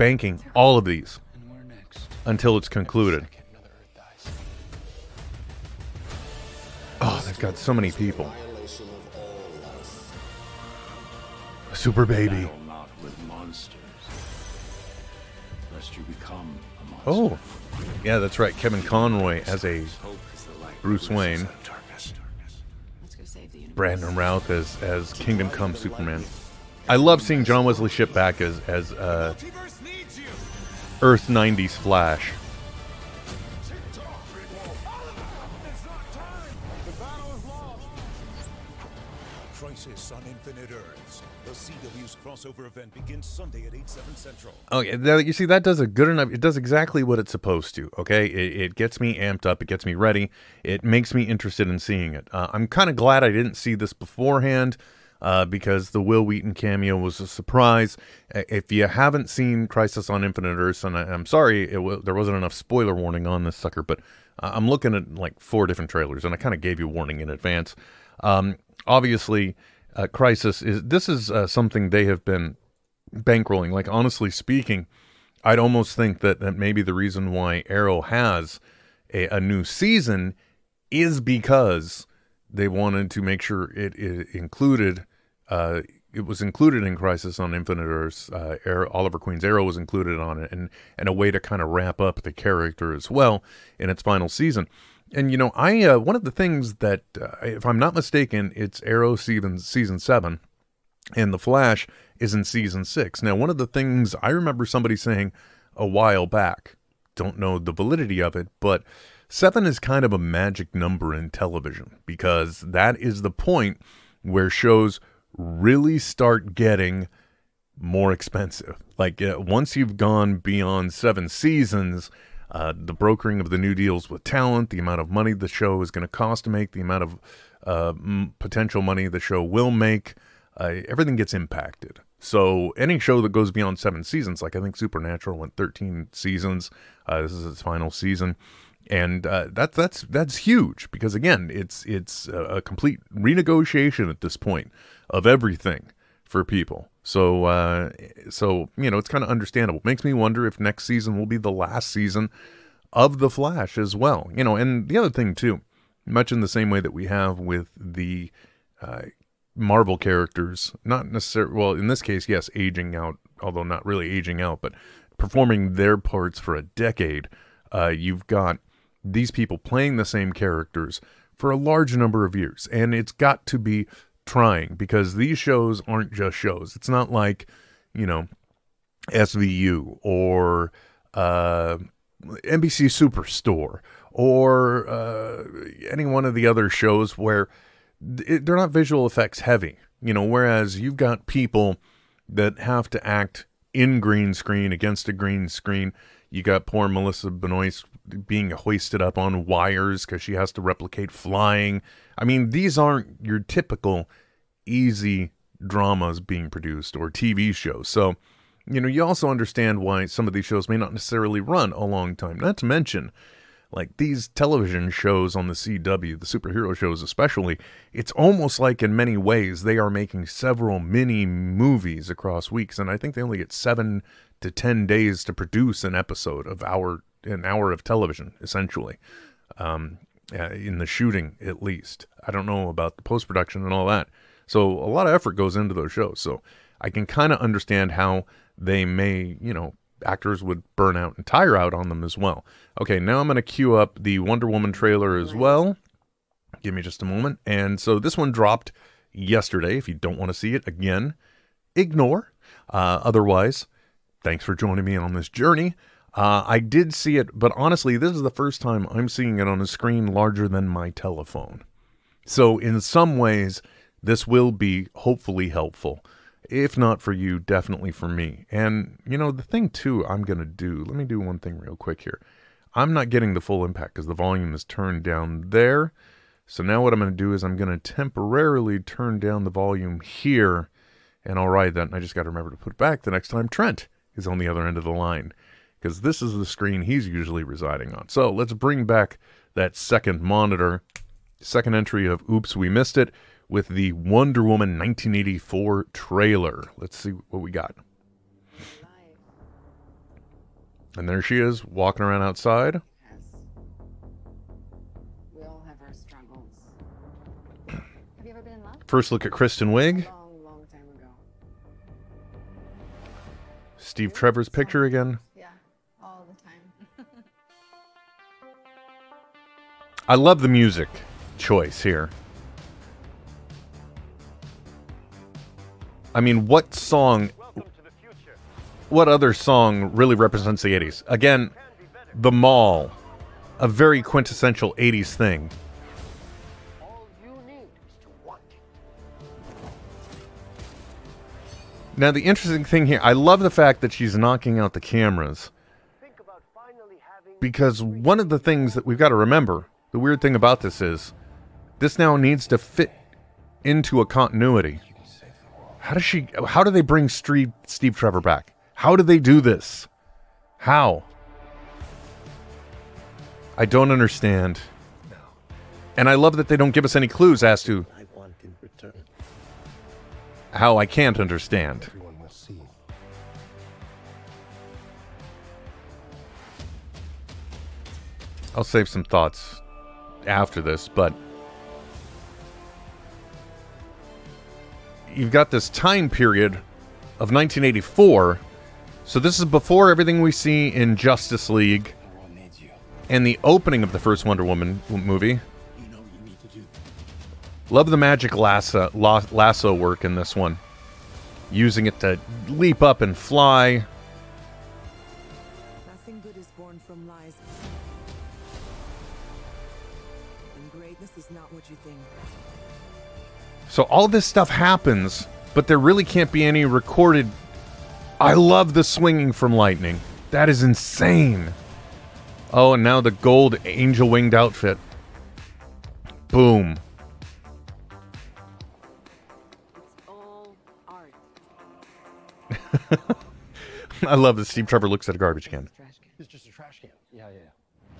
banking 0.00 0.42
all 0.54 0.78
of 0.78 0.86
these. 0.86 1.20
And 1.34 1.50
where 1.50 1.62
next? 1.76 2.08
until 2.24 2.56
it's 2.56 2.70
concluded. 2.70 3.26
Another 3.50 3.68
Earth 3.68 3.94
dies. 3.94 4.32
Oh, 7.02 7.22
they've 7.26 7.38
got 7.38 7.58
so 7.58 7.74
many 7.74 7.92
people. 7.92 8.32
Super 11.74 12.06
baby. 12.06 12.44
Battle 12.44 12.58
not 12.66 12.88
with 13.02 13.14
monsters, 13.26 13.74
lest 15.74 15.94
you 15.96 16.02
become 16.04 16.58
a 16.80 16.90
monster. 16.90 17.06
Oh, 17.06 17.38
yeah, 18.02 18.18
that's 18.18 18.38
right. 18.38 18.56
Kevin 18.56 18.82
Conroy 18.82 19.42
as 19.46 19.66
a 19.66 19.84
Hope 19.84 20.16
is 20.34 20.44
the 20.44 20.64
light 20.64 20.80
Bruce 20.80 21.10
Wayne. 21.10 21.40
the 21.40 21.48
darkness. 21.64 22.14
Let's 23.02 23.14
go 23.16 23.24
save 23.24 23.52
the 23.52 23.58
universe. 23.58 23.76
Brandon 23.76 24.14
Routh 24.16 24.48
as 24.48 24.82
as 24.82 25.12
Kingdom 25.12 25.50
Come 25.50 25.74
Superman. 25.74 26.24
I 26.88 26.96
love 26.96 27.22
seeing 27.22 27.44
John 27.44 27.64
Wesley 27.66 27.88
Shipp 27.88 28.12
back 28.12 28.40
as 28.40 28.60
as 28.66 28.92
uh, 28.94 29.34
Earth 31.02 31.28
'90s 31.28 31.70
Flash. 31.70 32.32
Crisis 39.54 40.12
on 40.12 40.22
Infinite 40.28 40.70
Earths. 40.72 41.22
The 41.46 41.52
CW's 41.52 42.16
crossover 42.22 42.66
event 42.66 42.92
begins 42.92 43.26
Sunday 43.26 43.66
at 43.66 43.74
8, 43.74 43.88
7 43.88 44.16
Central. 44.16 44.54
Okay, 44.70 44.96
that, 44.96 45.24
you 45.24 45.32
see 45.32 45.46
that 45.46 45.62
does 45.62 45.80
a 45.80 45.86
good 45.86 46.08
enough. 46.08 46.30
It 46.30 46.40
does 46.40 46.56
exactly 46.56 47.02
what 47.02 47.18
it's 47.18 47.32
supposed 47.32 47.74
to. 47.76 47.90
Okay, 47.96 48.26
it, 48.26 48.60
it 48.60 48.74
gets 48.74 49.00
me 49.00 49.16
amped 49.16 49.46
up. 49.46 49.62
It 49.62 49.68
gets 49.68 49.86
me 49.86 49.94
ready. 49.94 50.30
It 50.62 50.84
makes 50.84 51.14
me 51.14 51.22
interested 51.22 51.66
in 51.68 51.78
seeing 51.78 52.14
it. 52.14 52.28
Uh, 52.30 52.48
I'm 52.52 52.66
kind 52.66 52.90
of 52.90 52.96
glad 52.96 53.24
I 53.24 53.30
didn't 53.30 53.54
see 53.54 53.74
this 53.74 53.92
beforehand. 53.94 54.76
Uh, 55.22 55.44
because 55.44 55.90
the 55.90 56.00
Wil 56.00 56.22
Wheaton 56.22 56.54
cameo 56.54 56.96
was 56.96 57.20
a 57.20 57.26
surprise. 57.26 57.98
If 58.34 58.72
you 58.72 58.86
haven't 58.86 59.28
seen 59.28 59.66
Crisis 59.66 60.08
on 60.08 60.24
Infinite 60.24 60.56
Earths, 60.56 60.82
and 60.82 60.96
I, 60.96 61.02
I'm 61.02 61.26
sorry 61.26 61.66
w- 61.66 62.00
there 62.02 62.14
wasn't 62.14 62.38
enough 62.38 62.54
spoiler 62.54 62.94
warning 62.94 63.26
on 63.26 63.44
this 63.44 63.56
sucker, 63.56 63.82
but 63.82 64.00
I'm 64.38 64.68
looking 64.68 64.94
at 64.94 65.14
like 65.14 65.38
four 65.38 65.66
different 65.66 65.90
trailers, 65.90 66.24
and 66.24 66.32
I 66.32 66.38
kind 66.38 66.54
of 66.54 66.60
gave 66.60 66.80
you 66.80 66.88
warning 66.88 67.20
in 67.20 67.28
advance. 67.28 67.76
Um, 68.22 68.56
obviously, 68.86 69.56
uh, 69.94 70.06
Crisis 70.06 70.62
is 70.62 70.82
this 70.82 71.08
is 71.08 71.30
uh, 71.30 71.46
something 71.46 71.90
they 71.90 72.06
have 72.06 72.24
been 72.24 72.56
bankrolling. 73.14 73.72
Like 73.72 73.88
honestly 73.88 74.30
speaking, 74.30 74.86
I'd 75.44 75.58
almost 75.58 75.96
think 75.96 76.20
that, 76.20 76.40
that 76.40 76.56
maybe 76.56 76.82
the 76.82 76.94
reason 76.94 77.32
why 77.32 77.64
Arrow 77.68 78.02
has 78.02 78.60
a, 79.12 79.28
a 79.28 79.40
new 79.40 79.64
season 79.64 80.34
is 80.90 81.20
because 81.20 82.06
they 82.48 82.68
wanted 82.68 83.10
to 83.12 83.22
make 83.22 83.42
sure 83.42 83.70
it, 83.72 83.94
it 83.94 84.28
included 84.34 85.04
uh, 85.50 85.82
it 86.12 86.26
was 86.26 86.40
included 86.40 86.82
in 86.82 86.96
Crisis 86.96 87.38
on 87.38 87.54
Infinite 87.54 87.84
Earths. 87.84 88.30
Uh, 88.30 88.56
Arrow, 88.64 88.90
Oliver 88.90 89.18
Queen's 89.18 89.44
Arrow 89.44 89.64
was 89.64 89.76
included 89.76 90.18
on 90.18 90.42
it, 90.42 90.50
and 90.50 90.70
and 90.98 91.08
a 91.08 91.12
way 91.12 91.30
to 91.30 91.38
kind 91.38 91.62
of 91.62 91.68
wrap 91.68 92.00
up 92.00 92.22
the 92.22 92.32
character 92.32 92.94
as 92.94 93.10
well 93.10 93.42
in 93.78 93.90
its 93.90 94.02
final 94.02 94.28
season. 94.28 94.68
And 95.12 95.30
you 95.30 95.36
know, 95.36 95.50
I 95.54 95.82
uh, 95.82 95.98
one 95.98 96.16
of 96.16 96.24
the 96.24 96.30
things 96.30 96.74
that, 96.76 97.02
uh, 97.20 97.36
if 97.42 97.66
I'm 97.66 97.78
not 97.78 97.94
mistaken, 97.94 98.52
it's 98.56 98.82
Arrow 98.82 99.16
season 99.16 99.58
season 99.58 99.98
seven, 99.98 100.40
and 101.16 101.32
the 101.32 101.38
Flash 101.38 101.86
is 102.18 102.34
in 102.34 102.44
season 102.44 102.84
six. 102.84 103.22
Now, 103.22 103.34
one 103.34 103.50
of 103.50 103.58
the 103.58 103.66
things 103.66 104.14
I 104.22 104.30
remember 104.30 104.66
somebody 104.66 104.96
saying 104.96 105.32
a 105.76 105.86
while 105.86 106.26
back, 106.26 106.76
don't 107.14 107.38
know 107.38 107.58
the 107.58 107.72
validity 107.72 108.20
of 108.20 108.36
it, 108.36 108.48
but 108.60 108.84
seven 109.28 109.64
is 109.64 109.78
kind 109.78 110.04
of 110.04 110.12
a 110.12 110.18
magic 110.18 110.74
number 110.74 111.14
in 111.14 111.30
television 111.30 111.96
because 112.04 112.60
that 112.60 112.98
is 112.98 113.22
the 113.22 113.30
point 113.30 113.80
where 114.22 114.50
shows 114.50 115.00
really 115.36 115.98
start 115.98 116.54
getting 116.54 117.08
more 117.78 118.12
expensive. 118.12 118.76
Like 118.98 119.20
uh, 119.22 119.36
once 119.38 119.76
you've 119.76 119.96
gone 119.96 120.36
beyond 120.36 120.92
seven 120.92 121.28
seasons, 121.28 122.10
uh, 122.50 122.72
the 122.76 122.92
brokering 122.92 123.40
of 123.40 123.50
the 123.50 123.58
new 123.58 123.74
deals 123.74 124.10
with 124.10 124.24
talent, 124.24 124.70
the 124.70 124.78
amount 124.78 125.00
of 125.00 125.10
money 125.10 125.32
the 125.32 125.48
show 125.48 125.80
is 125.82 125.90
going 125.90 126.02
to 126.02 126.08
cost 126.08 126.44
to 126.44 126.50
make, 126.50 126.72
the 126.72 126.80
amount 126.80 127.04
of 127.04 127.18
uh, 127.66 127.90
m- 127.90 128.34
potential 128.38 128.82
money 128.82 129.08
the 129.08 129.20
show 129.20 129.42
will 129.42 129.70
make, 129.70 130.14
uh, 130.56 130.74
everything 130.88 131.16
gets 131.16 131.32
impacted. 131.32 132.00
So 132.18 132.70
any 132.76 132.98
show 132.98 133.22
that 133.22 133.32
goes 133.32 133.50
beyond 133.50 133.78
seven 133.78 134.04
seasons, 134.04 134.42
like 134.42 134.54
I 134.54 134.60
think 134.60 134.76
Supernatural 134.76 135.38
went 135.38 135.56
13 135.56 136.08
seasons, 136.12 136.70
uh, 137.06 137.22
this 137.22 137.32
is 137.32 137.46
its 137.46 137.62
final 137.62 137.90
season, 137.90 138.36
and 138.90 139.26
uh, 139.26 139.46
that's 139.52 139.76
that's 139.76 140.02
that's 140.02 140.36
huge 140.36 140.90
because 140.90 141.14
again, 141.14 141.50
it's 141.52 141.84
it's 141.86 142.28
a, 142.28 142.42
a 142.56 142.62
complete 142.62 143.00
renegotiation 143.14 144.10
at 144.10 144.20
this 144.20 144.36
point 144.36 144.70
of 145.10 145.26
everything 145.26 145.90
for 146.24 146.44
people. 146.44 146.88
So 147.02 147.44
uh, 147.46 147.90
so 148.30 148.70
you 148.76 148.90
know 148.90 148.98
it's 148.98 149.08
kind 149.08 149.24
of 149.24 149.30
understandable. 149.30 149.80
Makes 149.84 150.04
me 150.04 150.12
wonder 150.12 150.46
if 150.46 150.60
next 150.60 150.86
season 150.86 151.18
will 151.18 151.26
be 151.26 151.38
the 151.38 151.52
last 151.52 151.90
season 151.90 152.30
of 152.92 153.18
the 153.18 153.30
Flash 153.30 153.76
as 153.76 153.94
well. 153.94 154.30
You 154.34 154.44
know, 154.44 154.56
and 154.56 154.88
the 154.88 154.98
other 154.98 155.10
thing 155.10 155.34
too, 155.34 155.60
much 156.06 156.32
in 156.32 156.40
the 156.40 156.48
same 156.48 156.70
way 156.70 156.80
that 156.80 156.92
we 156.92 157.06
have 157.06 157.38
with 157.38 157.68
the 157.76 158.30
uh, 158.80 159.02
Marvel 159.54 159.98
characters, 159.98 160.72
not 160.84 161.10
necessarily, 161.10 161.52
well, 161.52 161.72
in 161.72 161.88
this 161.88 162.02
case, 162.02 162.28
yes, 162.28 162.48
aging 162.54 162.94
out, 162.94 163.16
although 163.42 163.62
not 163.62 163.84
really 163.84 164.10
aging 164.10 164.40
out, 164.40 164.60
but 164.60 164.72
performing 165.18 165.74
their 165.74 165.96
parts 165.96 166.38
for 166.38 166.54
a 166.54 166.62
decade. 166.62 167.28
Uh, 167.72 167.88
you've 167.88 168.26
got 168.26 168.58
these 169.04 169.30
people 169.30 169.58
playing 169.58 169.96
the 169.96 170.04
same 170.04 170.32
characters 170.32 171.00
for 171.34 171.50
a 171.50 171.56
large 171.56 171.96
number 171.96 172.24
of 172.24 172.34
years, 172.34 172.68
and 172.72 172.94
it's 172.94 173.12
got 173.12 173.46
to 173.46 173.58
be 173.58 173.86
trying 174.30 174.74
because 174.76 175.16
these 175.16 175.38
shows 175.38 175.82
aren't 175.88 176.12
just 176.12 176.36
shows. 176.36 176.76
It's 176.76 176.88
not 176.88 177.10
like, 177.10 177.48
you 177.92 178.06
know, 178.06 178.28
SVU 179.10 179.98
or 180.02 180.70
uh, 181.14 181.78
NBC 182.24 182.86
Superstore 182.86 183.80
or 184.12 184.88
uh, 184.88 185.42
any 185.90 186.06
one 186.06 186.24
of 186.24 186.34
the 186.34 186.46
other 186.46 186.68
shows 186.68 187.18
where 187.18 187.48
it, 188.24 188.46
they're 188.46 188.54
not 188.54 188.70
visual 188.70 189.04
effects 189.04 189.40
heavy, 189.40 189.78
you 190.00 190.14
know, 190.14 190.22
whereas 190.22 190.78
you've 190.78 190.96
got 190.96 191.26
people 191.26 191.76
that 192.28 192.60
have 192.60 192.88
to 192.90 193.04
act 193.04 193.46
in 193.74 193.98
green 193.98 194.32
screen 194.32 194.70
against 194.70 195.08
a 195.08 195.12
green 195.12 195.48
screen. 195.48 195.92
You 196.30 196.44
got 196.44 196.66
poor 196.66 196.86
Melissa 196.86 197.32
Benoist 197.32 197.84
being 198.28 198.50
hoisted 198.50 199.02
up 199.02 199.18
on 199.18 199.44
wires 199.44 200.06
because 200.06 200.22
she 200.22 200.34
has 200.34 200.52
to 200.52 200.60
replicate 200.60 201.10
flying. 201.10 201.82
I 202.16 202.24
mean, 202.24 202.50
these 202.50 202.78
aren't 202.78 203.16
your 203.20 203.40
typical 203.40 204.08
easy 204.66 205.30
dramas 205.66 206.20
being 206.20 206.50
produced 206.50 206.96
or 206.96 207.10
TV 207.10 207.54
shows. 207.54 207.88
So, 207.88 208.16
you 208.66 208.80
know, 208.80 208.88
you 208.88 209.04
also 209.04 209.28
understand 209.28 209.80
why 209.80 210.06
some 210.06 210.26
of 210.26 210.32
these 210.32 210.44
shows 210.44 210.68
may 210.68 210.76
not 210.76 210.92
necessarily 210.92 211.40
run 211.40 211.72
a 211.72 211.84
long 211.84 212.16
time. 212.16 212.38
Not 212.38 212.56
to 212.58 212.66
mention, 212.66 213.12
like 213.72 213.96
these 213.96 214.28
television 214.28 214.90
shows 214.90 215.36
on 215.36 215.48
the 215.48 215.54
CW, 215.54 216.18
the 216.18 216.26
superhero 216.26 216.76
shows 216.76 217.02
especially, 217.02 217.58
it's 217.92 218.12
almost 218.12 218.58
like 218.58 218.82
in 218.82 218.96
many 218.96 219.16
ways 219.16 219.62
they 219.62 219.78
are 219.78 219.90
making 219.90 220.26
several 220.26 220.78
mini 220.78 221.26
movies 221.26 222.10
across 222.10 222.50
weeks. 222.50 222.78
And 222.78 222.90
I 222.90 222.96
think 222.96 223.14
they 223.14 223.22
only 223.22 223.38
get 223.38 223.52
seven 223.52 224.02
to 224.40 224.50
10 224.50 224.86
days 224.86 225.24
to 225.24 225.32
produce 225.32 225.84
an 225.84 225.94
episode 225.94 226.46
of 226.46 226.62
our, 226.62 227.02
an 227.24 227.44
hour 227.44 227.72
of 227.72 227.84
television, 227.84 228.32
essentially. 228.40 228.96
Um, 229.56 229.98
uh, 230.32 230.50
in 230.50 230.78
the 230.78 230.86
shooting, 230.86 231.36
at 231.40 231.62
least. 231.62 232.06
I 232.26 232.30
don't 232.30 232.46
know 232.46 232.68
about 232.68 232.96
the 232.96 233.02
post 233.02 233.26
production 233.26 233.64
and 233.64 233.72
all 233.72 233.86
that. 233.86 234.08
So 234.50 234.68
a 234.68 234.90
lot 234.90 235.06
of 235.06 235.14
effort 235.14 235.36
goes 235.36 235.54
into 235.54 235.74
those 235.74 235.92
shows. 235.92 236.18
So 236.18 236.42
I 236.80 236.90
can 236.90 237.06
kind 237.06 237.32
of 237.32 237.38
understand 237.38 237.92
how 237.92 238.24
they 238.58 238.84
may, 238.84 239.36
you 239.40 239.54
know, 239.54 239.74
actors 240.04 240.42
would 240.42 240.64
burn 240.74 240.96
out 240.96 241.16
and 241.16 241.24
tire 241.24 241.56
out 241.56 241.72
on 241.72 241.88
them 241.88 242.02
as 242.02 242.18
well. 242.18 242.44
Okay, 242.80 242.98
now 242.98 243.20
I'm 243.20 243.28
going 243.28 243.36
to 243.36 243.42
queue 243.42 243.76
up 243.76 244.02
the 244.02 244.18
Wonder 244.18 244.48
Woman 244.48 244.72
trailer 244.72 245.16
as 245.16 245.36
well. 245.36 245.76
Give 246.64 246.74
me 246.74 246.82
just 246.82 247.00
a 247.00 247.04
moment. 247.04 247.38
And 247.46 247.78
so 247.78 248.00
this 248.00 248.18
one 248.18 248.32
dropped 248.32 248.72
yesterday. 249.12 249.76
If 249.76 249.86
you 249.86 249.94
don't 249.94 250.18
want 250.18 250.30
to 250.30 250.34
see 250.34 250.56
it 250.56 250.66
again, 250.66 251.14
ignore. 251.76 252.32
Uh, 252.68 252.98
otherwise, 253.04 253.68
thanks 254.24 254.44
for 254.44 254.56
joining 254.56 254.84
me 254.84 254.96
on 254.96 255.14
this 255.14 255.28
journey. 255.28 255.76
Uh, 256.12 256.42
I 256.44 256.58
did 256.58 256.92
see 256.92 257.18
it, 257.18 257.28
but 257.38 257.52
honestly, 257.54 257.96
this 257.96 258.16
is 258.16 258.22
the 258.22 258.32
first 258.32 258.60
time 258.60 258.88
I'm 258.90 259.08
seeing 259.08 259.38
it 259.38 259.46
on 259.46 259.60
a 259.60 259.66
screen 259.68 260.08
larger 260.08 260.48
than 260.48 260.66
my 260.66 260.90
telephone. 260.90 261.62
So, 262.26 262.58
in 262.58 262.80
some 262.80 263.16
ways, 263.16 263.62
this 264.02 264.26
will 264.26 264.52
be 264.52 264.88
hopefully 264.94 265.48
helpful. 265.50 266.04
If 266.48 266.76
not 266.76 267.00
for 267.00 267.12
you, 267.12 267.38
definitely 267.38 267.92
for 267.92 268.08
me. 268.08 268.46
And, 268.50 268.98
you 269.06 269.16
know, 269.16 269.30
the 269.30 269.42
thing 269.42 269.68
too, 269.68 270.04
I'm 270.06 270.22
going 270.22 270.38
to 270.38 270.44
do, 270.44 270.84
let 270.84 270.96
me 270.96 271.04
do 271.04 271.20
one 271.20 271.38
thing 271.38 271.58
real 271.58 271.76
quick 271.76 272.02
here. 272.02 272.20
I'm 272.74 272.92
not 272.92 273.10
getting 273.10 273.34
the 273.34 273.40
full 273.40 273.64
impact 273.64 273.94
because 273.94 274.06
the 274.06 274.14
volume 274.14 274.54
is 274.54 274.64
turned 274.64 275.02
down 275.02 275.44
there. 275.48 275.92
So 276.46 276.62
now 276.62 276.82
what 276.82 276.92
I'm 276.92 276.98
going 276.98 277.12
to 277.12 277.16
do 277.16 277.32
is 277.32 277.44
I'm 277.44 277.56
going 277.56 277.70
to 277.70 277.78
temporarily 277.78 278.80
turn 278.80 279.20
down 279.20 279.44
the 279.44 279.50
volume 279.50 280.00
here. 280.00 280.70
And 281.24 281.38
I'll 281.38 281.48
ride 281.48 281.74
that. 281.74 281.88
And 281.88 281.94
I 281.94 282.00
just 282.00 282.14
got 282.14 282.24
to 282.24 282.30
remember 282.30 282.50
to 282.50 282.56
put 282.56 282.72
it 282.72 282.78
back 282.78 283.02
the 283.02 283.10
next 283.10 283.28
time 283.28 283.48
Trent 283.48 283.86
is 284.16 284.26
on 284.26 284.38
the 284.38 284.48
other 284.48 284.66
end 284.66 284.78
of 284.78 284.84
the 284.84 284.90
line 284.90 285.32
because 285.78 286.00
this 286.00 286.20
is 286.20 286.36
the 286.36 286.46
screen 286.46 286.82
he's 286.82 287.06
usually 287.06 287.44
residing 287.44 287.94
on. 287.94 288.08
So 288.08 288.30
let's 288.30 288.52
bring 288.52 288.84
back 288.84 289.18
that 289.54 289.76
second 289.76 290.20
monitor, 290.20 290.82
second 291.40 291.74
entry 291.74 292.06
of 292.06 292.28
Oops, 292.28 292.54
We 292.56 292.68
Missed 292.68 292.98
It 292.98 293.12
with 293.50 293.68
the 293.68 293.92
Wonder 293.92 294.42
Woman 294.42 294.78
1984 294.78 295.86
trailer. 295.92 296.64
Let's 296.76 296.96
see 296.96 297.10
what 297.10 297.40
we 297.40 297.50
got. 297.50 297.74
And 300.96 301.08
there 301.08 301.20
she 301.20 301.38
is 301.38 301.64
walking 301.64 302.04
around 302.04 302.22
outside. 302.22 302.80
We 305.34 305.42
all 305.42 305.62
have 305.66 305.76
our 305.80 305.92
struggles. 305.92 306.48
Have 307.68 308.24
you 308.24 308.30
ever 308.30 308.42
been 308.42 308.54
in 308.54 308.64
love? 308.64 308.76
First 308.86 309.12
look 309.12 309.24
at 309.24 309.32
Kristen 309.32 309.72
Wiig. 309.72 310.04
Long, 310.06 310.44
long. 310.44 310.66
Steve 313.76 314.12
Trevor's 314.12 314.48
picture 314.48 314.84
again. 314.84 315.18
Yeah, 315.36 315.46
all 316.02 316.26
the 316.28 316.40
time. 316.42 317.06
I 320.08 320.14
love 320.14 320.40
the 320.40 320.48
music 320.48 320.88
choice 321.38 321.82
here. 321.82 322.10
I 326.14 326.20
mean, 326.20 326.46
what 326.46 326.74
song, 326.74 327.30
what 328.88 329.08
other 329.08 329.32
song 329.32 329.94
really 329.94 330.16
represents 330.16 330.62
the 330.62 330.78
80s? 330.78 331.02
Again, 331.06 331.50
The 332.14 332.32
Mall, 332.32 332.90
a 333.60 333.68
very 333.68 334.02
quintessential 334.02 334.74
80s 334.74 335.14
thing. 335.14 335.50
Now, 341.96 342.10
the 342.10 342.22
interesting 342.22 342.64
thing 342.64 342.86
here, 342.86 343.00
I 343.02 343.12
love 343.12 343.40
the 343.40 343.50
fact 343.50 343.82
that 343.82 343.92
she's 343.92 344.16
knocking 344.16 344.58
out 344.58 344.72
the 344.72 344.80
cameras. 344.80 345.50
Because 347.40 347.82
one 347.82 348.20
of 348.20 348.30
the 348.30 348.38
things 348.38 348.74
that 348.74 348.86
we've 348.86 348.98
got 348.98 349.10
to 349.10 349.14
remember, 349.14 349.68
the 349.92 349.98
weird 349.98 350.20
thing 350.20 350.34
about 350.34 350.60
this 350.60 350.80
is, 350.80 351.12
this 351.78 351.98
now 351.98 352.16
needs 352.16 352.46
to 352.48 352.58
fit 352.58 352.90
into 353.64 354.00
a 354.00 354.06
continuity. 354.06 354.80
How 355.80 355.94
does 355.94 356.04
she? 356.04 356.28
How 356.46 356.62
do 356.62 356.70
they 356.70 356.82
bring 356.82 357.08
Steve, 357.08 357.52
Steve 357.66 357.96
Trevor 357.96 358.20
back? 358.20 358.54
How 358.74 358.96
do 358.96 359.02
they 359.02 359.18
do 359.18 359.40
this? 359.40 359.88
How? 360.58 361.02
I 363.56 363.64
don't 363.66 363.90
understand. 363.90 364.60
And 365.96 366.08
I 366.08 366.14
love 366.14 366.36
that 366.36 366.48
they 366.48 366.56
don't 366.56 366.70
give 366.70 366.84
us 366.84 366.96
any 366.96 367.08
clues 367.08 367.42
as 367.42 367.62
to 367.64 367.84
I 367.96 368.04
want 368.14 368.34
in 368.42 368.54
return. 368.62 368.92
how 370.52 370.78
I 370.78 370.86
can't 370.86 371.18
understand. 371.20 371.84
Everyone 371.88 372.18
must 372.20 372.46
see. 372.46 372.60
I'll 378.56 378.64
save 378.64 378.88
some 378.88 379.04
thoughts 379.04 379.60
after 380.26 380.60
this, 380.60 380.88
but 380.88 381.12
you've 385.14 385.30
got 385.30 385.50
this 385.50 385.68
time 385.68 386.08
period 386.08 386.54
of 387.18 387.32
1984. 387.32 388.38
So 389.04 389.18
this 389.18 389.38
is 389.38 389.44
before 389.44 389.90
everything 389.90 390.22
we 390.22 390.32
see 390.32 390.68
in 390.68 390.96
Justice 390.96 391.50
League 391.50 391.94
and 393.08 393.26
the 393.26 393.38
opening 393.42 393.82
of 393.82 393.92
the 393.92 393.98
first 393.98 394.24
Wonder 394.24 394.44
Woman 394.44 394.82
movie. 394.88 395.40
Love 397.68 397.90
the 397.90 397.96
magic 397.96 398.34
lasso, 398.36 398.90
lasso 398.94 399.74
work 399.74 400.04
in 400.04 400.14
this 400.14 400.34
one. 400.34 400.58
Using 401.52 401.86
it 401.86 401.98
to 402.00 402.18
leap 402.48 402.82
up 402.82 403.00
and 403.00 403.16
fly. 403.16 403.84
Nothing 405.86 406.20
good 406.20 406.36
is 406.36 406.46
born 406.58 406.80
from 406.86 407.08
lies. 407.08 407.34
And 410.56 410.72
greatness 410.72 411.10
is 411.16 411.30
not 411.30 411.52
what 411.52 411.68
you 411.68 411.76
think. 411.84 411.98
So 413.70 413.84
all 413.84 414.08
this 414.08 414.26
stuff 414.26 414.50
happens, 414.50 415.28
but 415.54 415.68
there 415.68 415.78
really 415.78 416.02
can't 416.04 416.32
be 416.32 416.44
any 416.44 416.64
recorded. 416.64 417.30
I 418.20 418.34
love 418.34 418.74
the 418.74 418.82
swinging 418.82 419.30
from 419.30 419.54
lightning. 419.54 420.00
That 420.32 420.48
is 420.48 420.64
insane. 420.64 421.54
Oh, 422.52 422.74
and 422.74 422.82
now 422.82 423.00
the 423.00 423.12
gold 423.12 423.56
angel 423.64 424.10
winged 424.10 424.34
outfit. 424.34 424.76
Boom. 426.28 426.76
It's 429.76 430.02
all 430.08 430.56
art. 430.88 431.14
I 434.02 434.16
love 434.16 434.34
that 434.36 434.46
Steve 434.46 434.66
Trevor 434.66 434.88
looks 434.88 435.08
at 435.08 435.14
a 435.14 435.18
garbage 435.18 435.48
can. 435.48 435.68
Can. 435.76 435.86
It's 436.18 436.28
just 436.28 436.48
a 436.48 436.50
trash 436.50 436.80
can. 436.80 436.90
Yeah, 437.12 437.28
yeah. 437.32 437.50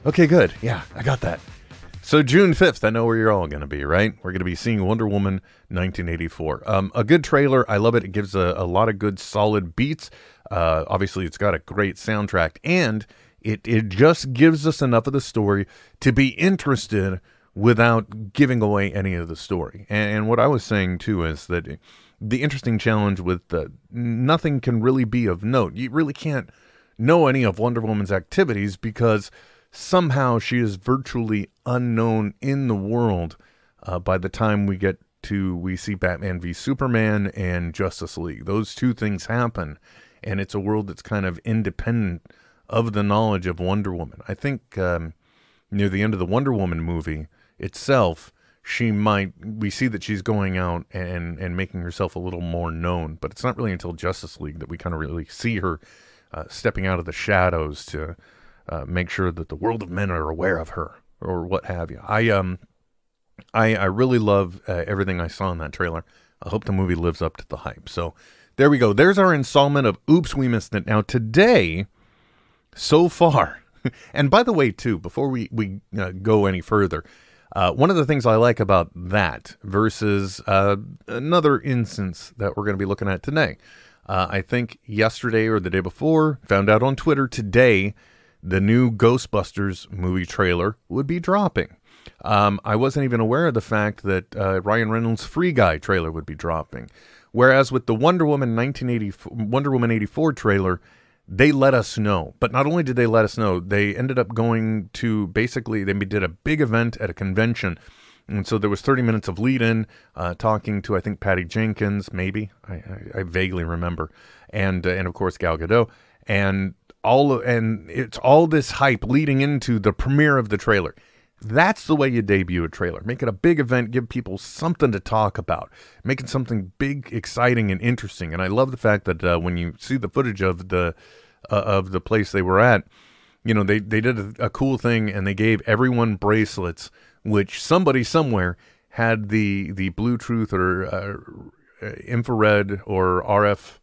Okay, 0.04 0.26
good. 0.26 0.52
Yeah, 0.62 0.82
I 0.96 1.04
got 1.04 1.20
that. 1.20 1.38
So 2.10 2.24
June 2.24 2.54
5th, 2.54 2.82
I 2.82 2.90
know 2.90 3.04
where 3.04 3.16
you're 3.16 3.30
all 3.30 3.46
going 3.46 3.60
to 3.60 3.68
be, 3.68 3.84
right? 3.84 4.12
We're 4.24 4.32
going 4.32 4.40
to 4.40 4.44
be 4.44 4.56
seeing 4.56 4.84
Wonder 4.84 5.06
Woman 5.06 5.34
1984. 5.68 6.68
Um, 6.68 6.90
a 6.92 7.04
good 7.04 7.22
trailer. 7.22 7.64
I 7.70 7.76
love 7.76 7.94
it. 7.94 8.02
It 8.02 8.10
gives 8.10 8.34
a, 8.34 8.52
a 8.56 8.66
lot 8.66 8.88
of 8.88 8.98
good, 8.98 9.20
solid 9.20 9.76
beats. 9.76 10.10
Uh, 10.50 10.82
obviously, 10.88 11.24
it's 11.24 11.38
got 11.38 11.54
a 11.54 11.60
great 11.60 11.94
soundtrack, 11.94 12.56
and 12.64 13.06
it, 13.40 13.60
it 13.64 13.90
just 13.90 14.32
gives 14.32 14.66
us 14.66 14.82
enough 14.82 15.06
of 15.06 15.12
the 15.12 15.20
story 15.20 15.68
to 16.00 16.12
be 16.12 16.30
interested 16.30 17.20
without 17.54 18.32
giving 18.32 18.60
away 18.60 18.92
any 18.92 19.14
of 19.14 19.28
the 19.28 19.36
story. 19.36 19.86
And, 19.88 20.16
and 20.16 20.28
what 20.28 20.40
I 20.40 20.48
was 20.48 20.64
saying, 20.64 20.98
too, 20.98 21.22
is 21.22 21.46
that 21.46 21.78
the 22.20 22.42
interesting 22.42 22.76
challenge 22.76 23.20
with 23.20 23.46
the, 23.50 23.70
nothing 23.92 24.60
can 24.60 24.82
really 24.82 25.04
be 25.04 25.26
of 25.26 25.44
note. 25.44 25.76
You 25.76 25.90
really 25.90 26.12
can't 26.12 26.50
know 26.98 27.28
any 27.28 27.44
of 27.44 27.60
Wonder 27.60 27.80
Woman's 27.80 28.10
activities 28.10 28.76
because 28.76 29.30
somehow 29.70 30.38
she 30.38 30.58
is 30.58 30.76
virtually 30.76 31.48
unknown 31.64 32.34
in 32.40 32.68
the 32.68 32.74
world 32.74 33.36
uh, 33.82 33.98
by 33.98 34.18
the 34.18 34.28
time 34.28 34.66
we 34.66 34.76
get 34.76 34.98
to 35.22 35.54
we 35.56 35.76
see 35.76 35.94
Batman 35.94 36.40
v 36.40 36.52
Superman 36.52 37.28
and 37.34 37.74
Justice 37.74 38.16
League. 38.16 38.46
Those 38.46 38.74
two 38.74 38.94
things 38.94 39.26
happen, 39.26 39.78
and 40.22 40.40
it's 40.40 40.54
a 40.54 40.60
world 40.60 40.86
that's 40.86 41.02
kind 41.02 41.26
of 41.26 41.38
independent 41.44 42.22
of 42.68 42.92
the 42.92 43.02
knowledge 43.02 43.46
of 43.46 43.60
Wonder 43.60 43.94
Woman. 43.94 44.20
I 44.28 44.34
think 44.34 44.78
um, 44.78 45.12
near 45.70 45.88
the 45.88 46.02
end 46.02 46.14
of 46.14 46.20
the 46.20 46.26
Wonder 46.26 46.52
Woman 46.52 46.80
movie 46.80 47.26
itself, 47.58 48.32
she 48.62 48.92
might 48.92 49.32
we 49.44 49.70
see 49.70 49.88
that 49.88 50.02
she's 50.02 50.22
going 50.22 50.56
out 50.56 50.86
and 50.92 51.38
and 51.38 51.56
making 51.56 51.82
herself 51.82 52.16
a 52.16 52.20
little 52.20 52.40
more 52.40 52.70
known, 52.70 53.18
but 53.20 53.30
it's 53.30 53.44
not 53.44 53.56
really 53.56 53.72
until 53.72 53.92
Justice 53.92 54.40
League 54.40 54.58
that 54.58 54.68
we 54.68 54.78
kind 54.78 54.94
of 54.94 55.00
really 55.00 55.26
see 55.26 55.58
her 55.58 55.80
uh, 56.32 56.44
stepping 56.48 56.86
out 56.86 56.98
of 56.98 57.04
the 57.04 57.12
shadows 57.12 57.84
to 57.86 58.16
uh, 58.70 58.84
make 58.86 59.10
sure 59.10 59.30
that 59.30 59.48
the 59.48 59.56
world 59.56 59.82
of 59.82 59.90
men 59.90 60.10
are 60.10 60.30
aware 60.30 60.56
of 60.56 60.70
her 60.70 60.94
or 61.20 61.44
what 61.44 61.66
have 61.66 61.90
you. 61.90 62.00
I 62.06 62.30
um 62.30 62.58
I 63.52 63.74
I 63.74 63.84
really 63.86 64.18
love 64.18 64.60
uh, 64.66 64.84
everything 64.86 65.20
I 65.20 65.28
saw 65.28 65.50
in 65.52 65.58
that 65.58 65.72
trailer. 65.72 66.04
I 66.42 66.48
hope 66.48 66.64
the 66.64 66.72
movie 66.72 66.94
lives 66.94 67.20
up 67.20 67.36
to 67.38 67.48
the 67.48 67.58
hype. 67.58 67.88
So 67.88 68.14
there 68.56 68.70
we 68.70 68.78
go. 68.78 68.92
There's 68.92 69.18
our 69.18 69.34
installment 69.34 69.86
of 69.86 69.98
Oops 70.08 70.34
We 70.34 70.48
Missed 70.48 70.74
It. 70.74 70.86
Now 70.86 71.02
today, 71.02 71.86
so 72.74 73.08
far, 73.08 73.62
and 74.14 74.30
by 74.30 74.42
the 74.42 74.52
way, 74.52 74.70
too, 74.70 74.98
before 74.98 75.28
we 75.28 75.48
we 75.50 75.80
uh, 75.98 76.12
go 76.12 76.46
any 76.46 76.60
further. 76.60 77.04
Uh, 77.56 77.72
one 77.72 77.90
of 77.90 77.96
the 77.96 78.04
things 78.04 78.26
I 78.26 78.36
like 78.36 78.60
about 78.60 78.92
that 78.94 79.56
versus 79.64 80.40
uh, 80.46 80.76
another 81.08 81.60
instance 81.60 82.32
that 82.36 82.56
we're 82.56 82.62
going 82.62 82.74
to 82.74 82.78
be 82.78 82.84
looking 82.84 83.08
at 83.08 83.24
today, 83.24 83.56
uh, 84.06 84.28
I 84.30 84.40
think 84.40 84.78
yesterday 84.86 85.48
or 85.48 85.58
the 85.58 85.68
day 85.68 85.80
before, 85.80 86.38
found 86.46 86.70
out 86.70 86.80
on 86.80 86.94
Twitter 86.94 87.26
today, 87.26 87.94
the 88.42 88.60
new 88.60 88.90
Ghostbusters 88.90 89.90
movie 89.90 90.26
trailer 90.26 90.76
would 90.88 91.06
be 91.06 91.20
dropping. 91.20 91.76
Um, 92.24 92.60
I 92.64 92.76
wasn't 92.76 93.04
even 93.04 93.20
aware 93.20 93.46
of 93.46 93.54
the 93.54 93.60
fact 93.60 94.02
that 94.04 94.34
uh, 94.36 94.60
Ryan 94.62 94.90
Reynolds' 94.90 95.24
Free 95.24 95.52
Guy 95.52 95.78
trailer 95.78 96.10
would 96.10 96.26
be 96.26 96.34
dropping. 96.34 96.90
Whereas 97.32 97.70
with 97.70 97.86
the 97.86 97.94
Wonder 97.94 98.26
Woman 98.26 98.56
1984, 98.56 99.32
Wonder 99.34 99.70
Woman 99.70 99.90
84 99.90 100.32
trailer, 100.32 100.80
they 101.28 101.52
let 101.52 101.74
us 101.74 101.96
know. 101.96 102.34
But 102.40 102.52
not 102.52 102.66
only 102.66 102.82
did 102.82 102.96
they 102.96 103.06
let 103.06 103.24
us 103.24 103.38
know, 103.38 103.60
they 103.60 103.94
ended 103.94 104.18
up 104.18 104.34
going 104.34 104.90
to 104.94 105.28
basically 105.28 105.84
they 105.84 105.92
did 105.92 106.24
a 106.24 106.28
big 106.28 106.60
event 106.60 106.96
at 106.96 107.10
a 107.10 107.14
convention. 107.14 107.78
And 108.26 108.46
so 108.46 108.58
there 108.58 108.70
was 108.70 108.80
30 108.80 109.02
minutes 109.02 109.28
of 109.28 109.38
lead 109.38 109.62
in, 109.62 109.86
uh, 110.14 110.34
talking 110.34 110.82
to 110.82 110.96
I 110.96 111.00
think 111.00 111.20
Patty 111.20 111.44
Jenkins, 111.44 112.12
maybe 112.12 112.50
I, 112.68 112.74
I, 112.74 113.00
I 113.14 113.22
vaguely 113.22 113.64
remember, 113.64 114.10
and 114.50 114.86
uh, 114.86 114.90
and 114.90 115.08
of 115.08 115.14
course 115.14 115.36
Gal 115.36 115.58
Gadot, 115.58 115.88
and 116.26 116.74
all 117.02 117.32
of, 117.32 117.42
and 117.42 117.90
it's 117.90 118.18
all 118.18 118.46
this 118.46 118.72
hype 118.72 119.04
leading 119.04 119.40
into 119.40 119.78
the 119.78 119.92
premiere 119.92 120.38
of 120.38 120.48
the 120.48 120.56
trailer. 120.56 120.94
That's 121.42 121.86
the 121.86 121.96
way 121.96 122.08
you 122.08 122.20
debut 122.20 122.64
a 122.64 122.68
trailer. 122.68 123.00
Make 123.02 123.22
it 123.22 123.28
a 123.28 123.32
big 123.32 123.60
event, 123.60 123.92
give 123.92 124.10
people 124.10 124.36
something 124.36 124.92
to 124.92 125.00
talk 125.00 125.38
about, 125.38 125.70
make 126.04 126.20
it 126.20 126.28
something 126.28 126.72
big, 126.78 127.08
exciting, 127.12 127.70
and 127.70 127.80
interesting. 127.80 128.34
And 128.34 128.42
I 128.42 128.48
love 128.48 128.70
the 128.70 128.76
fact 128.76 129.06
that 129.06 129.24
uh, 129.24 129.38
when 129.38 129.56
you 129.56 129.74
see 129.78 129.96
the 129.96 130.08
footage 130.08 130.42
of 130.42 130.68
the 130.68 130.94
uh, 131.50 131.54
of 131.54 131.92
the 131.92 132.00
place 132.00 132.30
they 132.30 132.42
were 132.42 132.60
at, 132.60 132.84
you 133.42 133.54
know, 133.54 133.62
they 133.62 133.78
they 133.78 134.02
did 134.02 134.18
a, 134.18 134.46
a 134.46 134.50
cool 134.50 134.76
thing 134.76 135.08
and 135.08 135.26
they 135.26 135.32
gave 135.32 135.62
everyone 135.66 136.16
bracelets, 136.16 136.90
which 137.24 137.62
somebody 137.62 138.04
somewhere 138.04 138.58
had 138.90 139.30
the 139.30 139.72
the 139.72 139.90
Bluetooth 139.90 140.52
or 140.52 140.84
uh, 141.82 141.86
infrared 142.06 142.82
or 142.84 143.24
RF 143.24 143.78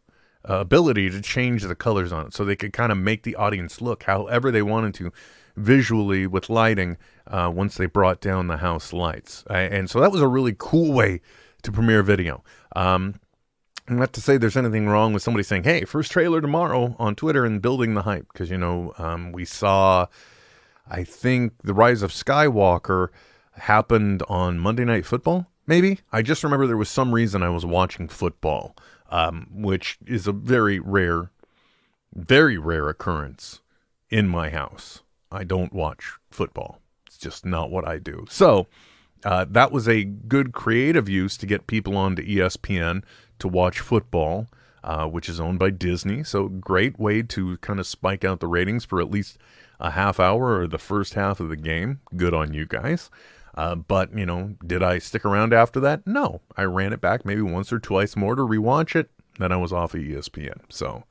uh, 0.48 0.54
ability 0.54 1.10
to 1.10 1.20
change 1.20 1.62
the 1.62 1.74
colors 1.74 2.12
on 2.12 2.26
it, 2.26 2.34
so 2.34 2.44
they 2.44 2.56
could 2.56 2.72
kind 2.72 2.92
of 2.92 2.98
make 2.98 3.22
the 3.22 3.36
audience 3.36 3.80
look 3.80 4.04
however 4.04 4.50
they 4.50 4.62
wanted 4.62 4.94
to 4.94 5.12
visually 5.56 6.26
with 6.26 6.48
lighting 6.48 6.96
uh, 7.26 7.50
once 7.52 7.76
they 7.76 7.86
brought 7.86 8.20
down 8.20 8.46
the 8.46 8.58
house 8.58 8.92
lights. 8.92 9.44
And 9.50 9.90
so 9.90 10.00
that 10.00 10.12
was 10.12 10.20
a 10.20 10.28
really 10.28 10.54
cool 10.56 10.92
way 10.92 11.20
to 11.62 11.72
premiere 11.72 12.02
video. 12.02 12.44
Um, 12.76 13.20
not 13.88 14.12
to 14.12 14.20
say 14.20 14.36
there's 14.36 14.56
anything 14.56 14.88
wrong 14.88 15.12
with 15.12 15.22
somebody 15.22 15.42
saying, 15.42 15.64
"Hey, 15.64 15.84
first 15.84 16.12
trailer 16.12 16.40
tomorrow" 16.40 16.94
on 16.98 17.14
Twitter 17.14 17.44
and 17.44 17.62
building 17.62 17.94
the 17.94 18.02
hype 18.02 18.26
because 18.32 18.50
you 18.50 18.58
know 18.58 18.92
um, 18.98 19.32
we 19.32 19.44
saw, 19.44 20.06
I 20.90 21.04
think 21.04 21.54
the 21.64 21.74
Rise 21.74 22.02
of 22.02 22.12
Skywalker 22.12 23.08
happened 23.54 24.22
on 24.28 24.58
Monday 24.58 24.84
Night 24.84 25.06
Football. 25.06 25.46
Maybe 25.66 26.00
I 26.12 26.22
just 26.22 26.44
remember 26.44 26.66
there 26.66 26.76
was 26.76 26.88
some 26.88 27.14
reason 27.14 27.42
I 27.42 27.50
was 27.50 27.64
watching 27.64 28.08
football, 28.08 28.76
um, 29.08 29.48
which 29.52 29.98
is 30.06 30.26
a 30.26 30.32
very 30.32 30.78
rare, 30.78 31.30
very 32.14 32.58
rare 32.58 32.88
occurrence 32.88 33.60
in 34.10 34.28
my 34.28 34.50
house. 34.50 35.02
I 35.30 35.44
don't 35.44 35.72
watch 35.72 36.12
football. 36.30 36.80
It's 37.06 37.18
just 37.18 37.44
not 37.44 37.70
what 37.70 37.86
I 37.86 37.98
do. 37.98 38.26
So 38.28 38.66
uh, 39.24 39.46
that 39.50 39.72
was 39.72 39.88
a 39.88 40.04
good 40.04 40.52
creative 40.52 41.08
use 41.08 41.36
to 41.38 41.46
get 41.46 41.66
people 41.66 41.96
onto 41.96 42.24
ESPN 42.24 43.02
to 43.38 43.48
watch 43.48 43.80
football, 43.80 44.46
uh, 44.84 45.06
which 45.06 45.28
is 45.28 45.40
owned 45.40 45.58
by 45.58 45.70
Disney. 45.70 46.22
So 46.24 46.48
great 46.48 46.98
way 46.98 47.22
to 47.22 47.56
kind 47.58 47.80
of 47.80 47.86
spike 47.86 48.24
out 48.24 48.40
the 48.40 48.46
ratings 48.46 48.84
for 48.84 49.00
at 49.00 49.10
least 49.10 49.38
a 49.80 49.92
half 49.92 50.18
hour 50.18 50.60
or 50.60 50.66
the 50.66 50.78
first 50.78 51.14
half 51.14 51.40
of 51.40 51.48
the 51.48 51.56
game. 51.56 52.00
Good 52.16 52.34
on 52.34 52.52
you 52.52 52.66
guys. 52.66 53.10
Uh, 53.58 53.74
but 53.74 54.16
you 54.16 54.24
know, 54.24 54.54
did 54.64 54.84
I 54.84 55.00
stick 55.00 55.24
around 55.24 55.52
after 55.52 55.80
that? 55.80 56.06
No, 56.06 56.40
I 56.56 56.62
ran 56.62 56.92
it 56.92 57.00
back 57.00 57.24
maybe 57.24 57.42
once 57.42 57.72
or 57.72 57.80
twice 57.80 58.14
more 58.14 58.36
to 58.36 58.42
rewatch 58.42 58.94
it. 58.94 59.10
Then 59.40 59.50
I 59.50 59.56
was 59.56 59.72
off 59.72 59.94
of 59.94 60.00
ESPN. 60.00 60.60
So 60.68 61.02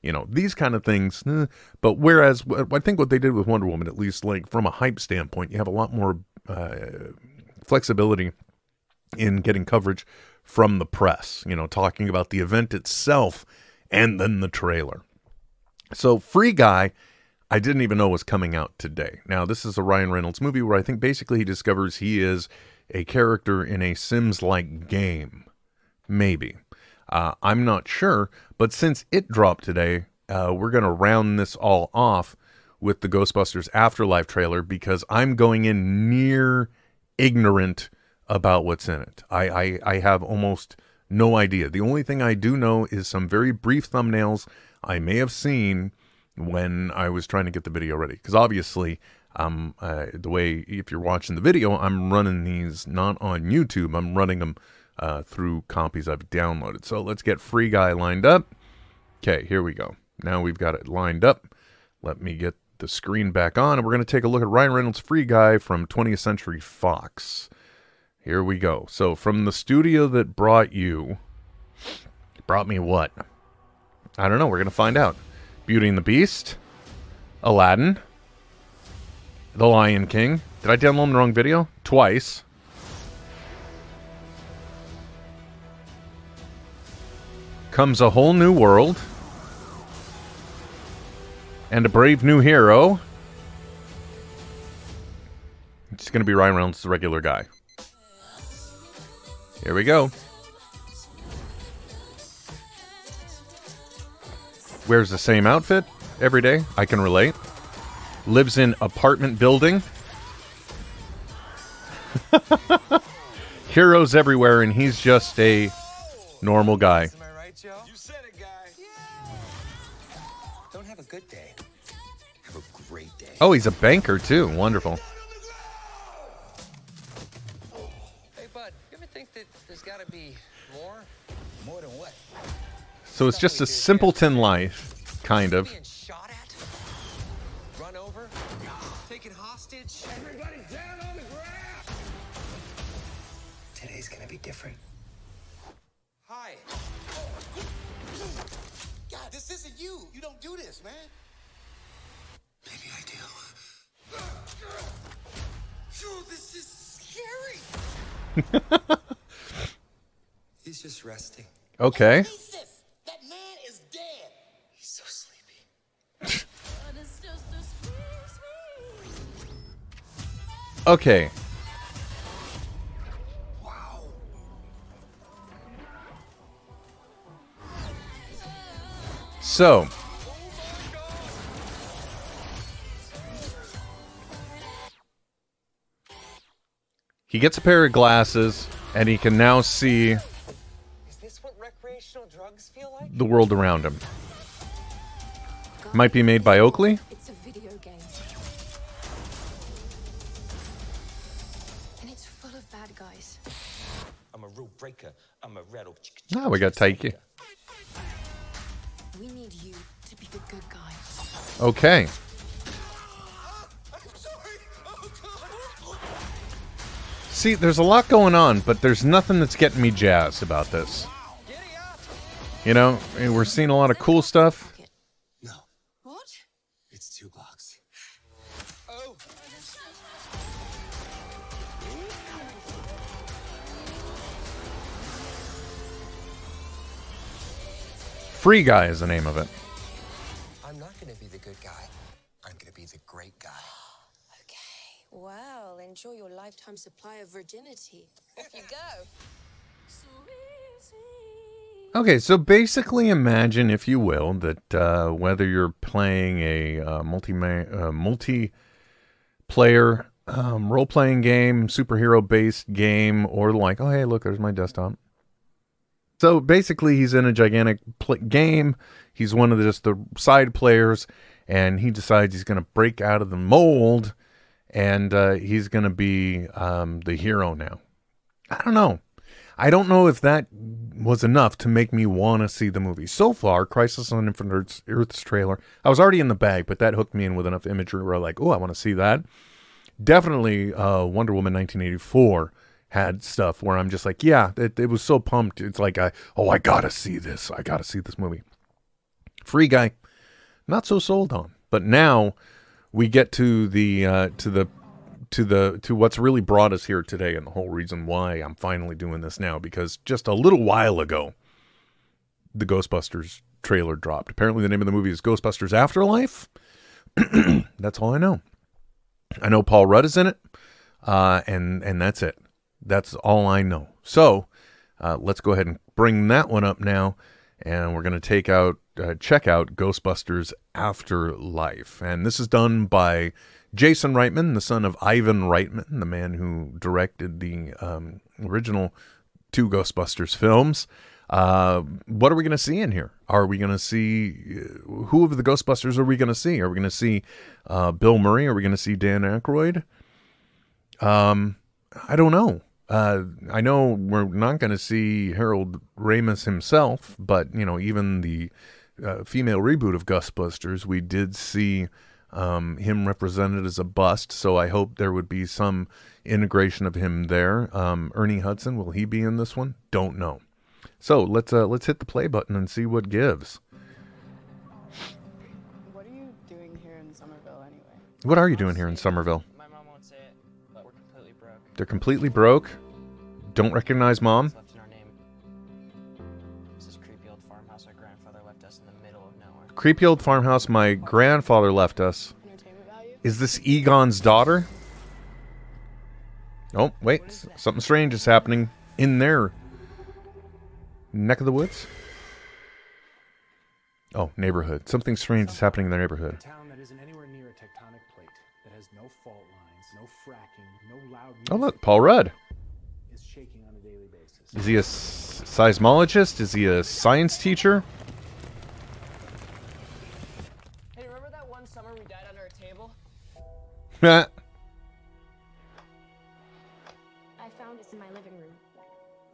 you 0.00 0.10
know 0.10 0.26
these 0.28 0.54
kind 0.54 0.74
of 0.74 0.82
things 0.82 1.22
eh. 1.28 1.46
but 1.80 1.92
whereas 1.92 2.42
i 2.72 2.80
think 2.80 2.98
what 2.98 3.08
they 3.08 3.20
did 3.20 3.34
with 3.34 3.46
wonder 3.46 3.66
woman 3.66 3.86
at 3.86 3.96
least 3.96 4.24
like 4.24 4.48
from 4.48 4.66
a 4.66 4.70
hype 4.70 4.98
standpoint 4.98 5.52
you 5.52 5.58
have 5.58 5.68
a 5.68 5.70
lot 5.70 5.94
more 5.94 6.18
uh, 6.48 6.74
flexibility 7.62 8.32
in 9.16 9.36
getting 9.36 9.64
coverage 9.64 10.04
from 10.42 10.80
the 10.80 10.84
press 10.86 11.44
you 11.46 11.54
know 11.54 11.68
talking 11.68 12.08
about 12.08 12.30
the 12.30 12.40
event 12.40 12.74
itself 12.74 13.46
and 13.92 14.18
then 14.18 14.40
the 14.40 14.48
trailer 14.48 15.02
so 15.92 16.18
free 16.18 16.52
guy 16.52 16.90
i 17.52 17.58
didn't 17.58 17.82
even 17.82 17.98
know 17.98 18.08
was 18.08 18.22
coming 18.22 18.54
out 18.54 18.72
today 18.78 19.20
now 19.26 19.44
this 19.44 19.64
is 19.64 19.78
a 19.78 19.82
ryan 19.82 20.10
reynolds 20.10 20.40
movie 20.40 20.62
where 20.62 20.78
i 20.78 20.82
think 20.82 20.98
basically 20.98 21.38
he 21.38 21.44
discovers 21.44 21.96
he 21.96 22.20
is 22.20 22.48
a 22.90 23.04
character 23.04 23.64
in 23.64 23.80
a 23.82 23.94
sims 23.94 24.42
like 24.42 24.88
game 24.88 25.44
maybe 26.08 26.56
uh, 27.12 27.34
I'm 27.42 27.62
not 27.62 27.86
sure, 27.86 28.30
but 28.56 28.72
since 28.72 29.04
it 29.12 29.28
dropped 29.28 29.64
today, 29.64 30.06
uh, 30.30 30.54
we're 30.56 30.70
going 30.70 30.82
to 30.82 30.90
round 30.90 31.38
this 31.38 31.54
all 31.56 31.90
off 31.92 32.34
with 32.80 33.02
the 33.02 33.08
Ghostbusters 33.08 33.68
Afterlife 33.74 34.26
trailer 34.26 34.62
because 34.62 35.04
I'm 35.10 35.36
going 35.36 35.66
in 35.66 36.08
near 36.08 36.70
ignorant 37.18 37.90
about 38.28 38.64
what's 38.64 38.88
in 38.88 39.02
it. 39.02 39.22
I, 39.30 39.48
I, 39.50 39.78
I 39.84 39.98
have 39.98 40.22
almost 40.22 40.76
no 41.10 41.36
idea. 41.36 41.68
The 41.68 41.82
only 41.82 42.02
thing 42.02 42.22
I 42.22 42.32
do 42.32 42.56
know 42.56 42.86
is 42.86 43.06
some 43.06 43.28
very 43.28 43.52
brief 43.52 43.90
thumbnails 43.90 44.48
I 44.82 44.98
may 44.98 45.18
have 45.18 45.30
seen 45.30 45.92
when 46.36 46.90
I 46.94 47.08
was 47.08 47.26
trying 47.26 47.44
to 47.44 47.50
get 47.50 47.64
the 47.64 47.70
video 47.70 47.96
ready. 47.96 48.14
Because 48.14 48.34
obviously, 48.34 49.00
um, 49.36 49.74
uh, 49.80 50.06
the 50.14 50.30
way 50.30 50.64
if 50.68 50.90
you're 50.90 51.00
watching 51.00 51.36
the 51.36 51.42
video, 51.42 51.76
I'm 51.76 52.12
running 52.12 52.44
these 52.44 52.86
not 52.86 53.16
on 53.20 53.44
YouTube. 53.44 53.96
I'm 53.96 54.16
running 54.16 54.38
them 54.38 54.56
uh, 54.98 55.22
through 55.22 55.64
copies 55.68 56.08
I've 56.08 56.30
downloaded. 56.30 56.84
So 56.84 57.00
let's 57.00 57.22
get 57.22 57.40
Free 57.40 57.68
Guy 57.68 57.92
lined 57.92 58.26
up. 58.26 58.54
Okay, 59.22 59.46
here 59.46 59.62
we 59.62 59.74
go. 59.74 59.96
Now 60.22 60.40
we've 60.40 60.58
got 60.58 60.74
it 60.74 60.88
lined 60.88 61.24
up. 61.24 61.54
Let 62.02 62.20
me 62.20 62.34
get 62.34 62.54
the 62.78 62.88
screen 62.88 63.30
back 63.30 63.56
on, 63.56 63.78
and 63.78 63.86
we're 63.86 63.92
going 63.92 64.04
to 64.04 64.10
take 64.10 64.24
a 64.24 64.28
look 64.28 64.42
at 64.42 64.48
Ryan 64.48 64.72
Reynolds' 64.72 64.98
Free 64.98 65.24
Guy 65.24 65.58
from 65.58 65.86
20th 65.86 66.18
Century 66.18 66.60
Fox. 66.60 67.48
Here 68.18 68.42
we 68.42 68.58
go. 68.58 68.86
So 68.88 69.14
from 69.14 69.44
the 69.44 69.52
studio 69.52 70.08
that 70.08 70.36
brought 70.36 70.72
you, 70.72 71.18
brought 72.46 72.68
me 72.68 72.78
what? 72.78 73.12
I 74.18 74.28
don't 74.28 74.38
know. 74.38 74.46
We're 74.46 74.58
going 74.58 74.66
to 74.66 74.70
find 74.70 74.96
out. 74.96 75.16
Beauty 75.66 75.88
and 75.88 75.96
the 75.96 76.02
Beast, 76.02 76.56
Aladdin, 77.42 77.98
The 79.54 79.66
Lion 79.66 80.06
King. 80.06 80.40
Did 80.60 80.70
I 80.70 80.76
download 80.76 81.10
the 81.10 81.18
wrong 81.18 81.32
video? 81.32 81.68
Twice. 81.84 82.42
comes 87.72 88.02
a 88.02 88.10
whole 88.10 88.34
new 88.34 88.52
world 88.52 89.00
and 91.70 91.86
a 91.86 91.88
brave 91.88 92.22
new 92.22 92.38
hero. 92.38 93.00
It's 95.90 96.10
going 96.10 96.20
to 96.20 96.24
be 96.24 96.34
Ryan 96.34 96.54
Reynolds, 96.54 96.82
the 96.82 96.90
regular 96.90 97.22
guy. 97.22 97.46
Here 99.64 99.74
we 99.74 99.84
go. 99.84 100.10
Wears 104.88 105.10
the 105.10 105.18
same 105.18 105.46
outfit 105.46 105.84
every 106.20 106.40
day. 106.40 106.64
I 106.76 106.86
can 106.86 107.00
relate. 107.00 107.34
Lives 108.26 108.58
in 108.58 108.74
apartment 108.80 109.38
building. 109.38 109.82
Heroes 113.68 114.14
everywhere, 114.14 114.62
and 114.62 114.72
he's 114.72 115.00
just 115.00 115.38
a 115.40 115.70
normal 116.42 116.76
guy. 116.76 117.08
You 117.62 117.94
said 117.94 118.16
it, 118.26 118.38
guy. 118.38 118.46
Don't 120.72 120.86
have 120.86 120.98
a 120.98 121.04
good 121.04 121.28
day. 121.28 121.52
Have 122.42 122.56
a 122.56 122.62
great 122.90 123.16
day. 123.18 123.26
Oh, 123.40 123.52
he's 123.52 123.66
a 123.66 123.70
banker 123.70 124.18
too. 124.18 124.48
Wonderful. 124.48 124.98
Hey, 128.36 128.46
bud, 128.52 128.72
you 128.90 128.98
ever 128.98 129.06
think 129.06 129.32
that 129.34 129.44
there's 129.68 129.82
got 129.82 130.00
to 130.00 130.10
be 130.10 130.34
So 133.12 133.28
it's 133.28 133.38
just 133.38 133.60
a 133.60 133.66
simpleton 133.66 134.38
life, 134.38 135.22
kind 135.22 135.52
of. 135.52 135.68
Being 135.68 135.82
shot 135.82 136.30
at? 136.30 136.54
Run 137.78 137.94
over? 137.94 138.30
Taken 139.06 139.32
hostage? 139.32 140.04
Everybody 140.16 140.62
down 140.72 140.98
on 141.06 141.16
the 141.16 141.22
ground! 141.24 141.86
Today's 143.74 144.08
gonna 144.08 144.26
be 144.26 144.38
different. 144.38 144.78
Hi. 146.26 146.52
God, 149.10 149.30
this 149.30 149.50
isn't 149.50 149.78
you. 149.78 150.08
You 150.14 150.22
don't 150.22 150.40
do 150.40 150.56
this, 150.56 150.82
man. 150.82 150.94
Maybe 152.64 152.90
I 152.96 153.02
do. 153.04 153.18
Dude, 156.00 156.26
this 156.30 156.54
is 156.54 156.66
scary. 158.40 158.80
He's 160.64 160.80
just 160.80 161.04
resting. 161.04 161.44
Okay. 161.78 162.24
Okay. 170.86 171.30
So, 179.40 179.86
he 187.26 187.38
gets 187.38 187.58
a 187.58 187.60
pair 187.60 187.84
of 187.84 187.92
glasses 187.92 188.68
and 188.94 189.08
he 189.08 189.16
can 189.18 189.36
now 189.36 189.60
see 189.60 190.12
Is 190.12 190.20
this 191.20 191.42
what 191.42 191.54
recreational 191.58 192.26
drugs 192.28 192.70
feel 192.74 192.96
like? 193.00 193.16
the 193.16 193.24
world 193.24 193.52
around 193.52 193.84
him. 193.84 193.96
Might 195.94 196.12
be 196.12 196.22
made 196.22 196.42
by 196.42 196.58
Oakley. 196.58 196.98
Ah, 206.44 206.48
we 206.48 206.58
got 206.58 206.72
Taika. 206.72 207.14
We 209.20 209.28
need 209.28 209.52
you 209.52 209.74
to 210.06 210.16
be 210.16 210.26
the 210.32 210.40
good 210.48 210.64
guy. 210.68 210.92
Okay. 211.60 212.08
See, 217.30 217.54
there's 217.54 217.78
a 217.78 217.84
lot 217.84 218.08
going 218.08 218.34
on, 218.34 218.58
but 218.60 218.80
there's 218.80 219.04
nothing 219.04 219.38
that's 219.38 219.54
getting 219.54 219.80
me 219.80 219.92
jazzed 219.92 220.42
about 220.42 220.72
this. 220.72 221.06
You 222.64 222.74
know, 222.74 222.98
we're 223.16 223.44
seeing 223.44 223.70
a 223.70 223.76
lot 223.76 223.92
of 223.92 224.00
cool 224.00 224.20
stuff. 224.20 224.71
Free 238.42 238.64
Guy 238.64 238.86
is 238.86 238.98
the 238.98 239.06
name 239.06 239.28
of 239.28 239.36
it. 239.36 239.46
I'm 240.66 240.76
not 240.76 240.98
gonna 240.98 241.14
be 241.14 241.28
the 241.28 241.38
good 241.38 241.54
guy. 241.62 241.84
I'm 242.44 242.54
gonna 242.58 242.72
be 242.72 242.86
the 242.86 242.98
great 243.06 243.38
guy. 243.38 243.50
Okay. 244.42 245.06
Well, 245.12 245.78
enjoy 245.78 246.14
your 246.14 246.28
lifetime 246.28 246.76
supply 246.76 247.18
of 247.18 247.28
virginity. 247.28 248.08
Off 248.36 248.48
you 248.52 248.64
go. 248.68 249.04
Okay, 251.94 252.18
so 252.18 252.36
basically, 252.36 253.10
imagine, 253.10 253.70
if 253.70 253.86
you 253.86 254.00
will, 254.00 254.32
that 254.32 254.74
uh, 254.74 255.10
whether 255.10 255.46
you're 255.46 255.74
playing 255.80 256.40
a 256.40 256.80
uh, 256.80 257.04
multi 257.04 257.32
uh, 257.32 257.92
multiplayer 257.92 258.50
um, 260.26 260.72
role 260.72 260.86
playing 260.86 261.20
game, 261.20 261.68
superhero 261.68 262.26
based 262.26 262.72
game, 262.72 263.24
or 263.26 263.52
like, 263.52 263.80
oh 263.80 263.90
hey, 263.90 264.04
look, 264.04 264.24
there's 264.24 264.40
my 264.40 264.50
desktop. 264.50 264.94
So 266.22 266.38
basically, 266.38 266.98
he's 266.98 267.14
in 267.14 267.24
a 267.24 267.32
gigantic 267.32 267.80
pl- 267.98 268.14
game. 268.14 268.76
He's 269.12 269.34
one 269.34 269.50
of 269.50 269.58
the, 269.58 269.64
just 269.64 269.82
the 269.82 269.96
side 270.16 270.54
players, 270.54 271.08
and 271.48 271.80
he 271.80 271.90
decides 271.90 272.32
he's 272.32 272.44
going 272.44 272.60
to 272.60 272.66
break 272.74 273.00
out 273.00 273.22
of 273.22 273.30
the 273.30 273.36
mold, 273.36 274.14
and 274.70 275.12
uh, 275.12 275.32
he's 275.32 275.66
going 275.66 275.82
to 275.82 275.90
be 275.90 276.46
um, 276.50 277.00
the 277.00 277.16
hero 277.16 277.54
now. 277.54 277.80
I 278.48 278.62
don't 278.64 278.72
know. 278.72 279.00
I 279.58 279.68
don't 279.68 279.88
know 279.88 280.06
if 280.06 280.20
that 280.20 280.46
was 280.94 281.24
enough 281.24 281.58
to 281.58 281.68
make 281.68 281.92
me 281.92 282.06
want 282.06 282.42
to 282.42 282.48
see 282.48 282.68
the 282.68 282.78
movie. 282.78 283.08
So 283.08 283.32
far, 283.32 283.66
Crisis 283.66 284.12
on 284.12 284.28
Infinite 284.28 284.52
Earth's, 284.54 284.82
Earth's 284.86 285.22
trailer, 285.22 285.58
I 285.84 285.88
was 285.88 285.98
already 285.98 286.20
in 286.20 286.28
the 286.28 286.36
bag, 286.36 286.66
but 286.66 286.78
that 286.78 286.94
hooked 286.94 287.14
me 287.14 287.24
in 287.24 287.34
with 287.34 287.48
enough 287.48 287.66
imagery 287.66 288.04
where 288.04 288.14
I'm 288.14 288.22
like, 288.22 288.40
oh, 288.40 288.52
I 288.52 288.58
want 288.58 288.72
to 288.72 288.78
see 288.78 288.92
that. 288.92 289.24
Definitely 290.00 290.72
uh, 290.72 291.02
Wonder 291.02 291.34
Woman 291.34 291.52
1984 291.52 292.52
had 292.92 293.22
stuff 293.22 293.62
where 293.62 293.78
I'm 293.78 293.88
just 293.88 294.04
like, 294.04 294.22
yeah, 294.22 294.52
it, 294.56 294.78
it 294.78 294.86
was 294.86 295.00
so 295.00 295.18
pumped. 295.18 295.62
It's 295.62 295.78
like, 295.78 295.96
I, 295.96 296.12
oh, 296.36 296.50
I 296.50 296.58
got 296.58 296.82
to 296.82 296.90
see 296.90 297.16
this. 297.16 297.50
I 297.50 297.62
got 297.62 297.78
to 297.78 297.84
see 297.84 298.00
this 298.00 298.18
movie. 298.18 298.42
Free 299.44 299.66
Guy, 299.66 299.92
not 300.68 300.84
so 300.84 300.98
sold 300.98 301.32
on. 301.32 301.54
But 301.70 301.82
now 301.82 302.34
we 302.92 303.08
get 303.08 303.32
to 303.32 303.66
the 303.66 304.04
uh, 304.04 304.28
to 304.36 304.50
the 304.50 304.68
to 305.30 305.42
the 305.42 305.80
to 305.82 305.94
what's 305.94 306.18
really 306.18 306.42
brought 306.42 306.74
us 306.74 306.84
here 306.84 307.02
today 307.02 307.34
and 307.34 307.46
the 307.46 307.52
whole 307.52 307.70
reason 307.70 308.04
why 308.04 308.34
I'm 308.34 308.54
finally 308.54 308.94
doing 308.94 309.22
this 309.22 309.40
now 309.40 309.58
because 309.58 309.96
just 310.04 310.28
a 310.28 310.34
little 310.34 310.62
while 310.62 311.00
ago 311.00 311.32
the 312.54 312.66
Ghostbusters 312.66 313.40
trailer 313.62 313.96
dropped. 313.96 314.30
Apparently 314.30 314.62
the 314.62 314.68
name 314.68 314.82
of 314.82 314.86
the 314.86 314.92
movie 314.92 315.10
is 315.10 315.22
Ghostbusters 315.22 315.72
Afterlife. 315.72 316.46
that's 317.78 317.98
all 318.00 318.14
I 318.14 318.18
know. 318.18 318.42
I 319.40 319.48
know 319.48 319.62
Paul 319.62 319.86
Rudd 319.86 320.04
is 320.04 320.18
in 320.18 320.26
it. 320.26 320.38
Uh, 321.02 321.40
and 321.46 321.82
and 321.82 322.00
that's 322.02 322.22
it. 322.22 322.36
That's 322.84 323.14
all 323.16 323.46
I 323.46 323.62
know. 323.62 323.88
So, 324.02 324.46
uh, 325.00 325.16
let's 325.20 325.40
go 325.40 325.52
ahead 325.52 325.66
and 325.66 325.78
bring 325.94 326.28
that 326.28 326.48
one 326.48 326.64
up 326.64 326.80
now 326.80 327.16
and 327.64 327.94
we're 327.94 328.02
going 328.02 328.12
to 328.12 328.20
take 328.20 328.48
out 328.48 328.76
uh, 328.98 329.14
check 329.14 329.48
out 329.48 329.74
Ghostbusters 329.74 330.52
Afterlife. 330.74 332.02
And 332.02 332.26
this 332.26 332.38
is 332.38 332.48
done 332.48 332.86
by 332.86 333.32
Jason 333.74 334.12
Reitman, 334.12 334.54
the 334.54 334.60
son 334.60 334.84
of 334.84 334.96
Ivan 335.00 335.42
Reitman, 335.42 336.00
the 336.00 336.06
man 336.06 336.34
who 336.34 336.72
directed 336.78 337.40
the 337.40 337.72
um, 337.80 338.20
original 338.44 338.92
two 339.50 339.70
Ghostbusters 339.70 340.36
films. 340.36 340.86
Uh, 341.30 341.80
what 342.06 342.30
are 342.30 342.34
we 342.34 342.42
going 342.42 342.50
to 342.50 342.58
see 342.58 342.80
in 342.80 342.92
here? 342.92 343.12
Are 343.28 343.46
we 343.46 343.56
going 343.56 343.70
to 343.70 343.78
see 343.78 344.34
uh, 344.60 345.04
who 345.06 345.24
of 345.24 345.36
the 345.36 345.42
Ghostbusters 345.42 345.96
are 345.96 346.04
we 346.04 346.18
going 346.18 346.28
to 346.28 346.34
see? 346.34 346.60
Are 346.60 346.68
we 346.68 346.74
going 346.74 346.82
to 346.82 346.90
see 346.90 347.22
uh, 347.66 347.92
Bill 347.92 348.18
Murray? 348.18 348.46
Are 348.46 348.54
we 348.54 348.60
going 348.60 348.72
to 348.72 348.76
see 348.76 348.96
Dan 348.96 349.22
Aykroyd? 349.22 349.84
Um, 351.00 351.56
I 352.08 352.16
don't 352.16 352.32
know. 352.32 352.60
Uh, 352.88 353.22
I 353.50 353.60
know 353.60 353.96
we're 353.98 354.24
not 354.24 354.58
going 354.58 354.70
to 354.70 354.78
see 354.78 355.32
Harold 355.32 355.80
Ramis 355.96 356.44
himself, 356.44 357.16
but 357.18 357.54
you 357.54 357.64
know, 357.64 357.78
even 357.78 358.20
the 358.20 358.50
uh, 359.04 359.24
female 359.24 359.58
reboot 359.58 359.94
of 359.94 360.04
Ghostbusters, 360.04 360.84
we 360.84 361.00
did 361.00 361.34
see 361.34 361.88
um, 362.32 362.76
him 362.78 363.06
represented 363.06 363.64
as 363.66 363.78
a 363.78 363.84
bust. 363.84 364.32
So 364.32 364.56
I 364.56 364.68
hope 364.68 364.96
there 364.96 365.12
would 365.12 365.28
be 365.28 365.46
some 365.46 365.88
integration 366.24 366.86
of 366.86 366.94
him 366.94 367.24
there. 367.24 367.74
Um, 367.76 368.10
Ernie 368.14 368.40
Hudson, 368.40 368.76
will 368.76 368.90
he 368.90 369.04
be 369.04 369.20
in 369.20 369.36
this 369.36 369.56
one? 369.56 369.74
Don't 369.90 370.18
know. 370.18 370.40
So 370.98 371.22
let's 371.22 371.52
uh, 371.52 371.66
let's 371.66 371.86
hit 371.86 371.98
the 371.98 372.06
play 372.06 372.26
button 372.26 372.56
and 372.56 372.70
see 372.70 372.86
what 372.86 373.08
gives. 373.08 373.60
What 375.92 376.06
are 376.06 376.10
you 376.10 376.28
doing 376.48 376.78
here 376.82 376.98
in 376.98 377.14
Summerville 377.14 377.64
anyway? 377.66 377.96
What 378.24 378.38
are 378.38 378.48
you 378.48 378.56
doing 378.56 378.76
here 378.76 378.88
in 378.88 378.96
Summerville? 378.96 379.44
They're 381.76 381.86
completely 381.86 382.28
broke. 382.28 382.70
Don't 383.54 383.72
recognize 383.72 384.20
mom. 384.22 384.52
Left 384.54 384.72
in 384.72 384.80
our 384.80 384.86
name. 384.88 385.06
This 386.76 386.86
is 386.88 386.96
creepy 386.98 387.28
old 387.28 387.40
farmhouse 387.48 387.86
our 387.86 387.92
grandfather 387.92 388.40
left 388.46 388.64
us 388.64 388.78
in 388.78 388.86
the 388.86 389.06
middle 389.06 389.26
of 389.26 389.36
nowhere. 389.38 389.68
Creepy 389.74 390.06
old 390.06 390.22
farmhouse 390.22 390.68
my 390.68 390.94
grandfather 390.94 391.72
left 391.72 392.00
us. 392.00 392.34
Is 393.22 393.38
this 393.38 393.60
Egon's 393.62 394.20
daughter? 394.20 394.66
Oh, 396.74 396.92
wait. 397.02 397.22
Something 397.56 397.80
strange 397.80 398.14
is 398.14 398.24
happening 398.24 398.70
in 398.98 399.18
their 399.18 399.52
neck 401.12 401.40
of 401.40 401.46
the 401.46 401.52
woods. 401.52 401.86
Oh, 404.14 404.30
neighborhood. 404.36 404.88
Something 404.88 405.16
strange 405.16 405.50
is 405.50 405.60
happening 405.60 405.86
in 405.86 405.90
their 405.90 406.00
neighborhood. 406.00 406.38
That 408.64 408.72
has 408.76 408.88
no 408.94 409.08
fault 409.24 409.36
lines, 409.36 409.86
no 409.94 410.06
fracking, 410.24 410.68
no 410.88 410.96
loud 411.12 411.34
Oh, 411.50 411.56
look, 411.56 411.80
Paul 411.80 412.00
Rudd. 412.00 412.32
is 413.14 413.22
shaking 413.24 413.62
on 413.68 413.74
a 413.74 413.78
daily 413.80 414.08
basis. 414.12 414.54
Is 414.54 414.66
he 414.66 414.76
a 414.76 414.80
s- 414.80 415.42
seismologist? 415.44 416.40
Is 416.40 416.52
he 416.52 416.66
a 416.66 416.82
science 416.84 417.36
teacher? 417.38 417.82
Hey, 420.96 421.06
remember 421.06 421.28
that 421.30 421.48
one 421.48 421.66
summer 421.66 421.92
we 421.94 422.00
died 422.00 422.24
under 422.30 422.42
a 422.42 422.50
table? 422.66 422.90
Heh. 424.00 424.24
I 427.40 427.48
found 427.62 427.78
this 427.78 427.92
in 427.92 427.98
my 427.98 428.08
living 428.08 428.32
room. 428.38 428.52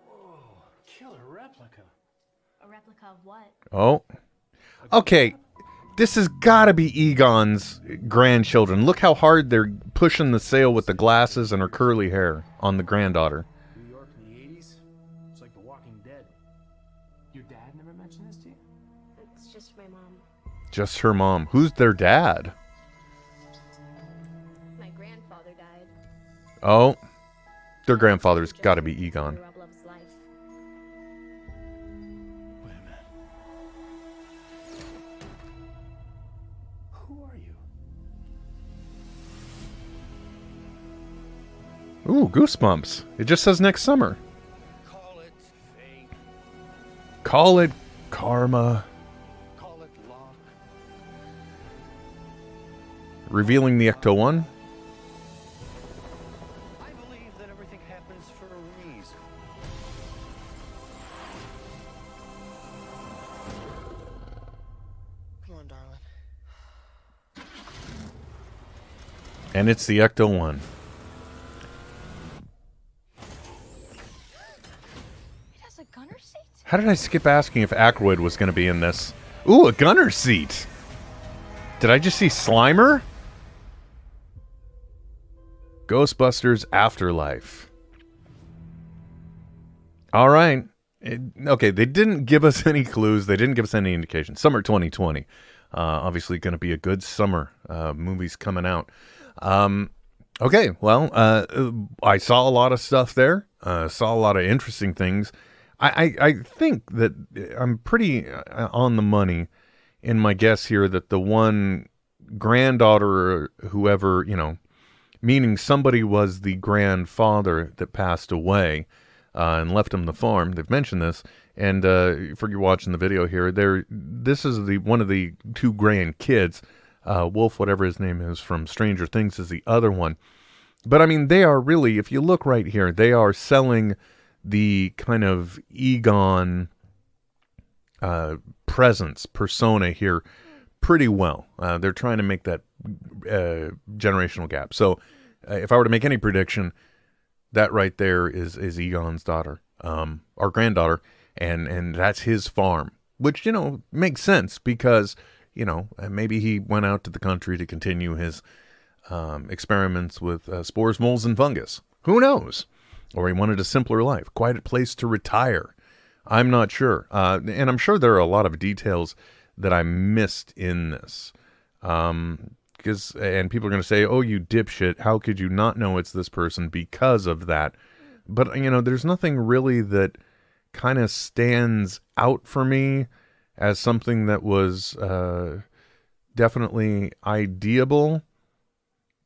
Whoa, 0.06 0.38
killer 0.86 1.20
replica. 1.28 1.82
A 2.64 2.68
replica 2.68 3.06
of 3.10 3.16
what? 3.24 3.52
oh. 3.72 4.02
Okay. 4.92 5.34
This 5.98 6.14
has 6.14 6.28
got 6.28 6.66
to 6.66 6.74
be 6.74 6.96
Egon's 6.96 7.80
grandchildren. 8.06 8.86
Look 8.86 9.00
how 9.00 9.14
hard 9.14 9.50
they're 9.50 9.72
pushing 9.94 10.30
the 10.30 10.38
sail 10.38 10.72
with 10.72 10.86
the 10.86 10.94
glasses 10.94 11.50
and 11.50 11.60
her 11.60 11.68
curly 11.68 12.08
hair 12.08 12.44
on 12.60 12.76
the 12.76 12.84
granddaughter. 12.84 13.46
New 13.76 13.90
York 13.90 14.08
in 14.16 14.32
the 14.32 14.60
80s? 14.60 14.74
It's 15.32 15.40
like 15.40 15.52
The 15.54 15.58
Walking 15.58 16.00
Dead. 16.04 16.24
Your 17.34 17.42
dad 17.50 17.74
never 17.76 17.92
mentioned 17.94 18.28
this 18.28 18.36
to 18.36 18.50
you? 18.50 18.54
It's 19.34 19.52
just 19.52 19.76
my 19.76 19.88
mom. 19.88 20.14
Just 20.70 21.00
her 21.00 21.12
mom. 21.12 21.46
Who's 21.46 21.72
their 21.72 21.92
dad? 21.92 22.52
My 24.78 24.90
grandfather 24.90 25.50
died. 25.58 25.88
Oh. 26.62 26.94
Their 27.88 27.96
grandfather's 27.96 28.52
got 28.52 28.76
to 28.76 28.82
be 28.82 29.04
Egon. 29.04 29.36
Ooh, 42.10 42.28
goosebumps. 42.28 43.04
It 43.18 43.24
just 43.24 43.42
says 43.42 43.60
next 43.60 43.82
summer. 43.82 44.16
Call 44.86 45.20
it. 45.20 45.32
Call 47.22 47.58
it 47.58 47.70
karma. 48.10 48.84
Call 49.58 49.82
it. 49.82 49.90
Revealing 53.28 53.76
the 53.76 53.88
Ecto 53.88 54.16
1. 54.16 54.46
I 56.80 56.90
believe 57.04 57.36
that 57.38 57.50
everything 57.50 57.80
happens 57.88 58.24
for 58.38 58.46
a 58.46 58.58
reason. 58.86 59.18
Come 65.46 65.56
on, 65.56 65.66
darling. 65.66 65.98
And 69.52 69.68
it's 69.68 69.84
the 69.84 69.98
Ecto 69.98 70.38
1. 70.38 70.60
It 75.54 75.60
has 75.60 75.78
a 75.78 75.84
gunner 75.94 76.18
seat? 76.18 76.40
How 76.68 76.76
did 76.76 76.86
I 76.86 76.94
skip 76.94 77.26
asking 77.26 77.62
if 77.62 77.70
Aykroyd 77.70 78.18
was 78.18 78.36
going 78.36 78.48
to 78.48 78.52
be 78.52 78.66
in 78.66 78.80
this? 78.80 79.14
Ooh, 79.48 79.68
a 79.68 79.72
gunner 79.72 80.10
seat. 80.10 80.66
Did 81.80 81.88
I 81.88 81.98
just 81.98 82.18
see 82.18 82.26
Slimer? 82.26 83.00
Ghostbusters 85.86 86.66
Afterlife. 86.70 87.70
All 90.12 90.28
right. 90.28 90.64
It- 91.00 91.22
okay, 91.46 91.70
they 91.70 91.86
didn't 91.86 92.26
give 92.26 92.44
us 92.44 92.66
any 92.66 92.84
clues. 92.84 93.24
They 93.24 93.36
didn't 93.36 93.54
give 93.54 93.64
us 93.64 93.72
any 93.74 93.94
indication. 93.94 94.36
Summer 94.36 94.60
2020. 94.60 95.20
Uh, 95.20 95.24
obviously, 95.72 96.38
going 96.38 96.52
to 96.52 96.58
be 96.58 96.72
a 96.72 96.76
good 96.76 97.02
summer. 97.02 97.50
Uh, 97.66 97.94
movies 97.94 98.36
coming 98.36 98.66
out. 98.66 98.90
Um, 99.40 99.88
okay, 100.38 100.72
well, 100.82 101.08
uh, 101.14 101.46
I 102.02 102.18
saw 102.18 102.46
a 102.46 102.50
lot 102.50 102.72
of 102.72 102.80
stuff 102.80 103.14
there. 103.14 103.46
Uh, 103.62 103.88
saw 103.88 104.12
a 104.12 104.20
lot 104.20 104.36
of 104.36 104.44
interesting 104.44 104.92
things. 104.92 105.32
I, 105.80 105.88
I, 106.20 106.26
I 106.26 106.32
think 106.42 106.92
that 106.92 107.12
I'm 107.58 107.78
pretty 107.78 108.28
uh, 108.28 108.68
on 108.72 108.96
the 108.96 109.02
money 109.02 109.46
in 110.02 110.18
my 110.18 110.34
guess 110.34 110.66
here 110.66 110.88
that 110.88 111.08
the 111.08 111.20
one 111.20 111.88
granddaughter, 112.36 113.06
or 113.06 113.50
whoever, 113.68 114.24
you 114.26 114.36
know, 114.36 114.58
meaning 115.22 115.56
somebody 115.56 116.02
was 116.02 116.40
the 116.40 116.56
grandfather 116.56 117.72
that 117.76 117.92
passed 117.92 118.32
away 118.32 118.86
uh, 119.34 119.58
and 119.60 119.72
left 119.72 119.94
him 119.94 120.04
the 120.04 120.12
farm. 120.12 120.52
They've 120.52 120.70
mentioned 120.70 121.02
this, 121.02 121.22
And 121.58 121.84
uh, 121.84 122.36
for 122.36 122.48
you 122.48 122.60
watching 122.60 122.92
the 122.92 122.98
video 122.98 123.26
here, 123.26 123.50
there, 123.50 123.84
this 123.90 124.44
is 124.44 124.64
the 124.64 124.78
one 124.78 125.00
of 125.00 125.08
the 125.08 125.32
two 125.54 125.74
grandkids. 125.74 126.62
Uh, 127.04 127.28
Wolf, 127.32 127.58
whatever 127.58 127.84
his 127.84 127.98
name 127.98 128.20
is 128.20 128.38
from 128.38 128.68
Stranger 128.68 129.06
Things, 129.06 129.40
is 129.40 129.48
the 129.48 129.64
other 129.66 129.90
one. 129.90 130.16
But 130.86 131.02
I 131.02 131.06
mean, 131.06 131.26
they 131.26 131.42
are 131.42 131.60
really, 131.60 131.98
if 131.98 132.12
you 132.12 132.20
look 132.20 132.46
right 132.46 132.66
here, 132.66 132.92
they 132.92 133.12
are 133.12 133.32
selling 133.32 133.96
the 134.50 134.92
kind 134.96 135.24
of 135.24 135.58
Egon 135.70 136.68
uh, 138.00 138.36
presence, 138.66 139.26
persona 139.26 139.90
here 139.92 140.22
pretty 140.80 141.08
well. 141.08 141.46
Uh, 141.58 141.78
they're 141.78 141.92
trying 141.92 142.18
to 142.18 142.22
make 142.22 142.44
that 142.44 142.62
uh, 143.28 143.74
generational 143.96 144.48
gap. 144.48 144.72
So, 144.72 145.00
uh, 145.48 145.54
if 145.54 145.72
I 145.72 145.76
were 145.76 145.84
to 145.84 145.90
make 145.90 146.04
any 146.04 146.16
prediction, 146.16 146.72
that 147.52 147.72
right 147.72 147.96
there 147.96 148.28
is 148.28 148.56
is 148.56 148.80
Egon's 148.80 149.24
daughter, 149.24 149.60
um, 149.80 150.22
our 150.36 150.50
granddaughter, 150.50 151.00
and 151.36 151.66
and 151.66 151.94
that's 151.94 152.20
his 152.20 152.48
farm, 152.48 152.92
which 153.16 153.46
you 153.46 153.52
know 153.52 153.82
makes 153.90 154.22
sense 154.22 154.58
because 154.58 155.16
you 155.54 155.64
know 155.64 155.88
maybe 156.08 156.40
he 156.40 156.58
went 156.58 156.86
out 156.86 157.04
to 157.04 157.10
the 157.10 157.18
country 157.18 157.56
to 157.58 157.66
continue 157.66 158.14
his 158.14 158.42
um, 159.10 159.48
experiments 159.50 160.20
with 160.20 160.48
uh, 160.48 160.62
spores, 160.62 161.00
molds, 161.00 161.24
and 161.24 161.36
fungus. 161.36 161.80
Who 162.02 162.20
knows? 162.20 162.66
Or 163.14 163.26
he 163.26 163.32
wanted 163.32 163.58
a 163.58 163.64
simpler 163.64 164.02
life, 164.02 164.32
quiet 164.34 164.64
place 164.64 164.94
to 164.96 165.06
retire. 165.06 165.74
I'm 166.26 166.50
not 166.50 166.70
sure. 166.70 167.06
Uh, 167.10 167.40
and 167.46 167.70
I'm 167.70 167.78
sure 167.78 167.98
there 167.98 168.14
are 168.14 168.18
a 168.18 168.26
lot 168.26 168.46
of 168.46 168.58
details 168.58 169.16
that 169.56 169.72
I 169.72 169.82
missed 169.82 170.52
in 170.56 170.90
this. 170.90 171.32
Um, 171.82 172.56
because, 172.76 173.10
and 173.16 173.50
people 173.50 173.66
are 173.66 173.70
going 173.70 173.82
to 173.82 173.88
say, 173.88 174.04
oh, 174.04 174.20
you 174.20 174.38
dipshit, 174.38 175.00
how 175.00 175.18
could 175.18 175.40
you 175.40 175.48
not 175.48 175.76
know 175.76 175.98
it's 175.98 176.12
this 176.12 176.28
person 176.28 176.68
because 176.68 177.26
of 177.26 177.46
that? 177.46 177.74
But, 178.28 178.56
you 178.56 178.70
know, 178.70 178.80
there's 178.80 179.04
nothing 179.04 179.36
really 179.36 179.80
that 179.80 180.16
kind 180.72 180.98
of 180.98 181.10
stands 181.10 182.00
out 182.16 182.46
for 182.46 182.64
me 182.64 183.06
as 183.56 183.80
something 183.80 184.26
that 184.26 184.44
was 184.44 184.96
uh, 184.96 185.62
definitely 186.36 187.10
ideable. 187.26 188.22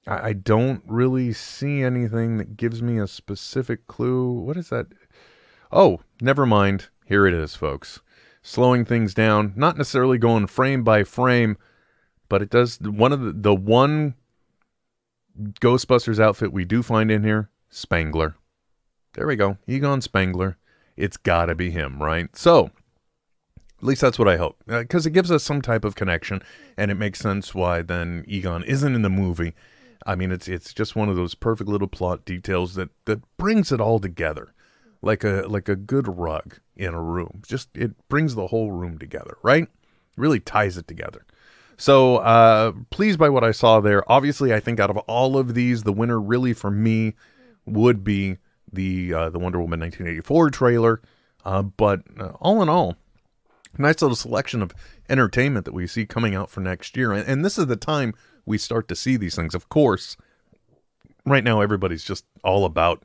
I, 0.06 0.28
I 0.28 0.32
don't 0.32 0.82
really 0.86 1.32
see 1.32 1.82
anything 1.82 2.38
that 2.38 2.56
gives 2.56 2.82
me 2.82 2.98
a 2.98 3.06
specific 3.06 3.86
clue. 3.86 4.32
What 4.32 4.56
is 4.56 4.68
that? 4.70 4.86
Oh, 5.70 6.00
never 6.20 6.46
mind. 6.46 6.88
Here 7.06 7.26
it 7.26 7.34
is, 7.34 7.54
folks. 7.54 8.00
Slowing 8.42 8.84
things 8.84 9.14
down, 9.14 9.52
not 9.56 9.76
necessarily 9.76 10.18
going 10.18 10.46
frame 10.46 10.82
by 10.82 11.04
frame, 11.04 11.56
but 12.28 12.42
it 12.42 12.50
does 12.50 12.80
one 12.80 13.12
of 13.12 13.20
the, 13.20 13.32
the 13.32 13.54
one 13.54 14.14
Ghostbusters 15.60 16.20
outfit 16.20 16.52
we 16.52 16.64
do 16.64 16.82
find 16.82 17.10
in 17.10 17.22
here, 17.22 17.50
Spangler. 17.70 18.36
There 19.14 19.26
we 19.26 19.36
go. 19.36 19.58
Egon 19.66 20.00
Spangler. 20.00 20.56
It's 20.96 21.16
got 21.16 21.46
to 21.46 21.54
be 21.54 21.70
him, 21.70 22.02
right? 22.02 22.34
So, 22.36 22.70
at 23.78 23.84
least 23.84 24.00
that's 24.00 24.18
what 24.18 24.28
I 24.28 24.36
hope. 24.36 24.62
Because 24.66 25.06
uh, 25.06 25.08
it 25.08 25.12
gives 25.12 25.30
us 25.30 25.42
some 25.42 25.62
type 25.62 25.84
of 25.84 25.94
connection, 25.94 26.42
and 26.76 26.90
it 26.90 26.96
makes 26.96 27.18
sense 27.18 27.54
why 27.54 27.82
then 27.82 28.24
Egon 28.26 28.62
isn't 28.64 28.94
in 28.94 29.02
the 29.02 29.10
movie. 29.10 29.54
I 30.06 30.14
mean, 30.14 30.32
it's 30.32 30.48
it's 30.48 30.72
just 30.72 30.96
one 30.96 31.08
of 31.08 31.16
those 31.16 31.34
perfect 31.34 31.68
little 31.68 31.88
plot 31.88 32.24
details 32.24 32.74
that 32.74 32.90
that 33.04 33.20
brings 33.36 33.72
it 33.72 33.80
all 33.80 33.98
together, 33.98 34.54
like 35.00 35.24
a 35.24 35.44
like 35.48 35.68
a 35.68 35.76
good 35.76 36.18
rug 36.18 36.58
in 36.76 36.94
a 36.94 37.02
room. 37.02 37.42
Just 37.46 37.68
it 37.74 37.92
brings 38.08 38.34
the 38.34 38.48
whole 38.48 38.72
room 38.72 38.98
together, 38.98 39.36
right? 39.42 39.68
Really 40.16 40.40
ties 40.40 40.76
it 40.76 40.86
together. 40.86 41.24
So 41.76 42.18
uh, 42.18 42.72
pleased 42.90 43.18
by 43.18 43.28
what 43.28 43.44
I 43.44 43.50
saw 43.50 43.80
there. 43.80 44.10
Obviously, 44.10 44.54
I 44.54 44.60
think 44.60 44.78
out 44.78 44.90
of 44.90 44.98
all 44.98 45.36
of 45.36 45.54
these, 45.54 45.82
the 45.82 45.92
winner 45.92 46.20
really 46.20 46.52
for 46.52 46.70
me 46.70 47.14
would 47.66 48.04
be 48.04 48.38
the 48.72 49.12
uh, 49.12 49.30
the 49.30 49.38
Wonder 49.38 49.58
Woman 49.60 49.80
1984 49.80 50.50
trailer. 50.50 51.02
Uh, 51.44 51.62
but 51.62 52.02
uh, 52.20 52.28
all 52.40 52.62
in 52.62 52.68
all, 52.68 52.96
nice 53.78 54.02
little 54.02 54.16
selection 54.16 54.62
of 54.62 54.72
entertainment 55.08 55.64
that 55.64 55.74
we 55.74 55.86
see 55.86 56.06
coming 56.06 56.34
out 56.34 56.50
for 56.50 56.60
next 56.60 56.96
year. 56.96 57.12
And, 57.12 57.26
and 57.26 57.44
this 57.44 57.58
is 57.58 57.66
the 57.66 57.76
time 57.76 58.14
we 58.44 58.58
start 58.58 58.88
to 58.88 58.96
see 58.96 59.16
these 59.16 59.34
things. 59.34 59.54
Of 59.54 59.68
course, 59.68 60.16
right 61.24 61.44
now 61.44 61.60
everybody's 61.60 62.04
just 62.04 62.24
all 62.42 62.64
about 62.64 63.02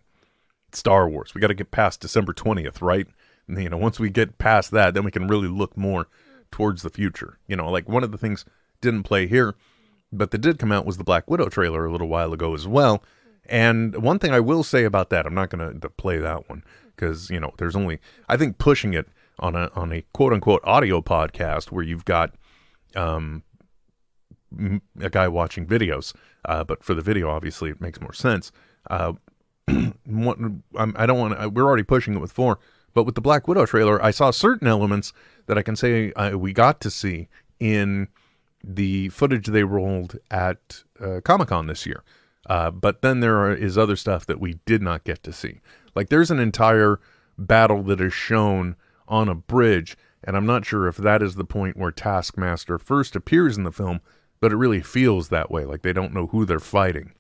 Star 0.71 1.07
Wars. 1.07 1.33
We 1.33 1.41
got 1.41 1.47
to 1.47 1.53
get 1.53 1.71
past 1.71 2.01
December 2.01 2.33
20th, 2.33 2.81
right? 2.81 3.07
And, 3.47 3.61
you 3.61 3.69
know, 3.69 3.77
once 3.77 3.99
we 3.99 4.09
get 4.09 4.37
past 4.37 4.71
that, 4.71 4.93
then 4.93 5.03
we 5.03 5.11
can 5.11 5.27
really 5.27 5.47
look 5.47 5.77
more 5.77 6.07
towards 6.51 6.81
the 6.81 6.89
future. 6.89 7.37
You 7.47 7.55
know, 7.55 7.69
like 7.69 7.87
one 7.87 8.03
of 8.03 8.11
the 8.11 8.17
things 8.17 8.45
didn't 8.81 9.03
play 9.03 9.27
here, 9.27 9.55
but 10.11 10.31
that 10.31 10.39
did 10.39 10.59
come 10.59 10.71
out 10.71 10.85
was 10.85 10.97
the 10.97 11.03
Black 11.03 11.29
Widow 11.29 11.49
trailer 11.49 11.85
a 11.85 11.91
little 11.91 12.07
while 12.07 12.33
ago 12.33 12.53
as 12.53 12.67
well. 12.67 13.03
And 13.49 14.01
one 14.01 14.19
thing 14.19 14.31
I 14.31 14.41
will 14.41 14.63
say 14.63 14.83
about 14.83 15.09
that, 15.09 15.25
I'm 15.25 15.33
not 15.33 15.49
going 15.49 15.79
to 15.79 15.89
play 15.89 16.17
that 16.17 16.49
one 16.49 16.63
because 16.97 17.29
you 17.29 17.39
know 17.39 17.53
there's 17.57 17.75
only 17.75 17.99
I 18.27 18.35
think 18.35 18.57
pushing 18.57 18.93
it 18.93 19.07
on 19.39 19.55
a 19.55 19.69
on 19.75 19.91
a 19.91 20.03
quote 20.13 20.33
unquote 20.33 20.61
audio 20.63 21.01
podcast 21.01 21.71
where 21.71 21.83
you've 21.83 22.05
got 22.05 22.33
um 22.95 23.43
a 24.99 25.09
guy 25.09 25.27
watching 25.27 25.65
videos, 25.65 26.13
uh, 26.45 26.63
but 26.63 26.83
for 26.83 26.93
the 26.93 27.01
video, 27.01 27.29
obviously, 27.29 27.69
it 27.69 27.81
makes 27.81 27.99
more 27.99 28.13
sense. 28.13 28.51
Uh, 28.89 29.13
one, 30.05 30.63
I 30.75 31.05
don't 31.05 31.19
want. 31.19 31.53
We're 31.53 31.65
already 31.65 31.83
pushing 31.83 32.15
it 32.15 32.19
with 32.19 32.31
four, 32.31 32.59
but 32.93 33.03
with 33.03 33.15
the 33.15 33.21
Black 33.21 33.47
Widow 33.47 33.65
trailer, 33.65 34.03
I 34.03 34.11
saw 34.11 34.31
certain 34.31 34.67
elements 34.67 35.13
that 35.47 35.57
I 35.57 35.61
can 35.61 35.75
say 35.75 36.11
uh, 36.13 36.37
we 36.37 36.53
got 36.53 36.79
to 36.81 36.89
see 36.89 37.27
in 37.59 38.07
the 38.63 39.09
footage 39.09 39.47
they 39.47 39.63
rolled 39.63 40.17
at 40.31 40.83
uh, 40.99 41.21
Comic 41.23 41.49
Con 41.49 41.67
this 41.67 41.85
year. 41.85 42.03
Uh, 42.49 42.71
but 42.71 43.01
then 43.01 43.19
there 43.19 43.37
are, 43.39 43.53
is 43.53 43.77
other 43.77 43.95
stuff 43.95 44.25
that 44.25 44.39
we 44.39 44.59
did 44.65 44.81
not 44.81 45.03
get 45.03 45.21
to 45.23 45.33
see. 45.33 45.59
Like 45.95 46.09
there's 46.09 46.31
an 46.31 46.39
entire 46.39 46.99
battle 47.37 47.83
that 47.83 47.99
is 47.99 48.13
shown 48.13 48.77
on 49.07 49.29
a 49.29 49.35
bridge, 49.35 49.97
and 50.23 50.35
I'm 50.35 50.45
not 50.45 50.65
sure 50.65 50.87
if 50.87 50.97
that 50.97 51.21
is 51.21 51.35
the 51.35 51.45
point 51.45 51.77
where 51.77 51.91
Taskmaster 51.91 52.77
first 52.77 53.15
appears 53.15 53.57
in 53.57 53.63
the 53.63 53.71
film, 53.71 54.01
but 54.39 54.51
it 54.51 54.57
really 54.57 54.81
feels 54.81 55.29
that 55.29 55.49
way. 55.51 55.65
Like 55.65 55.81
they 55.81 55.93
don't 55.93 56.13
know 56.13 56.27
who 56.27 56.45
they're 56.45 56.59
fighting. 56.59 57.13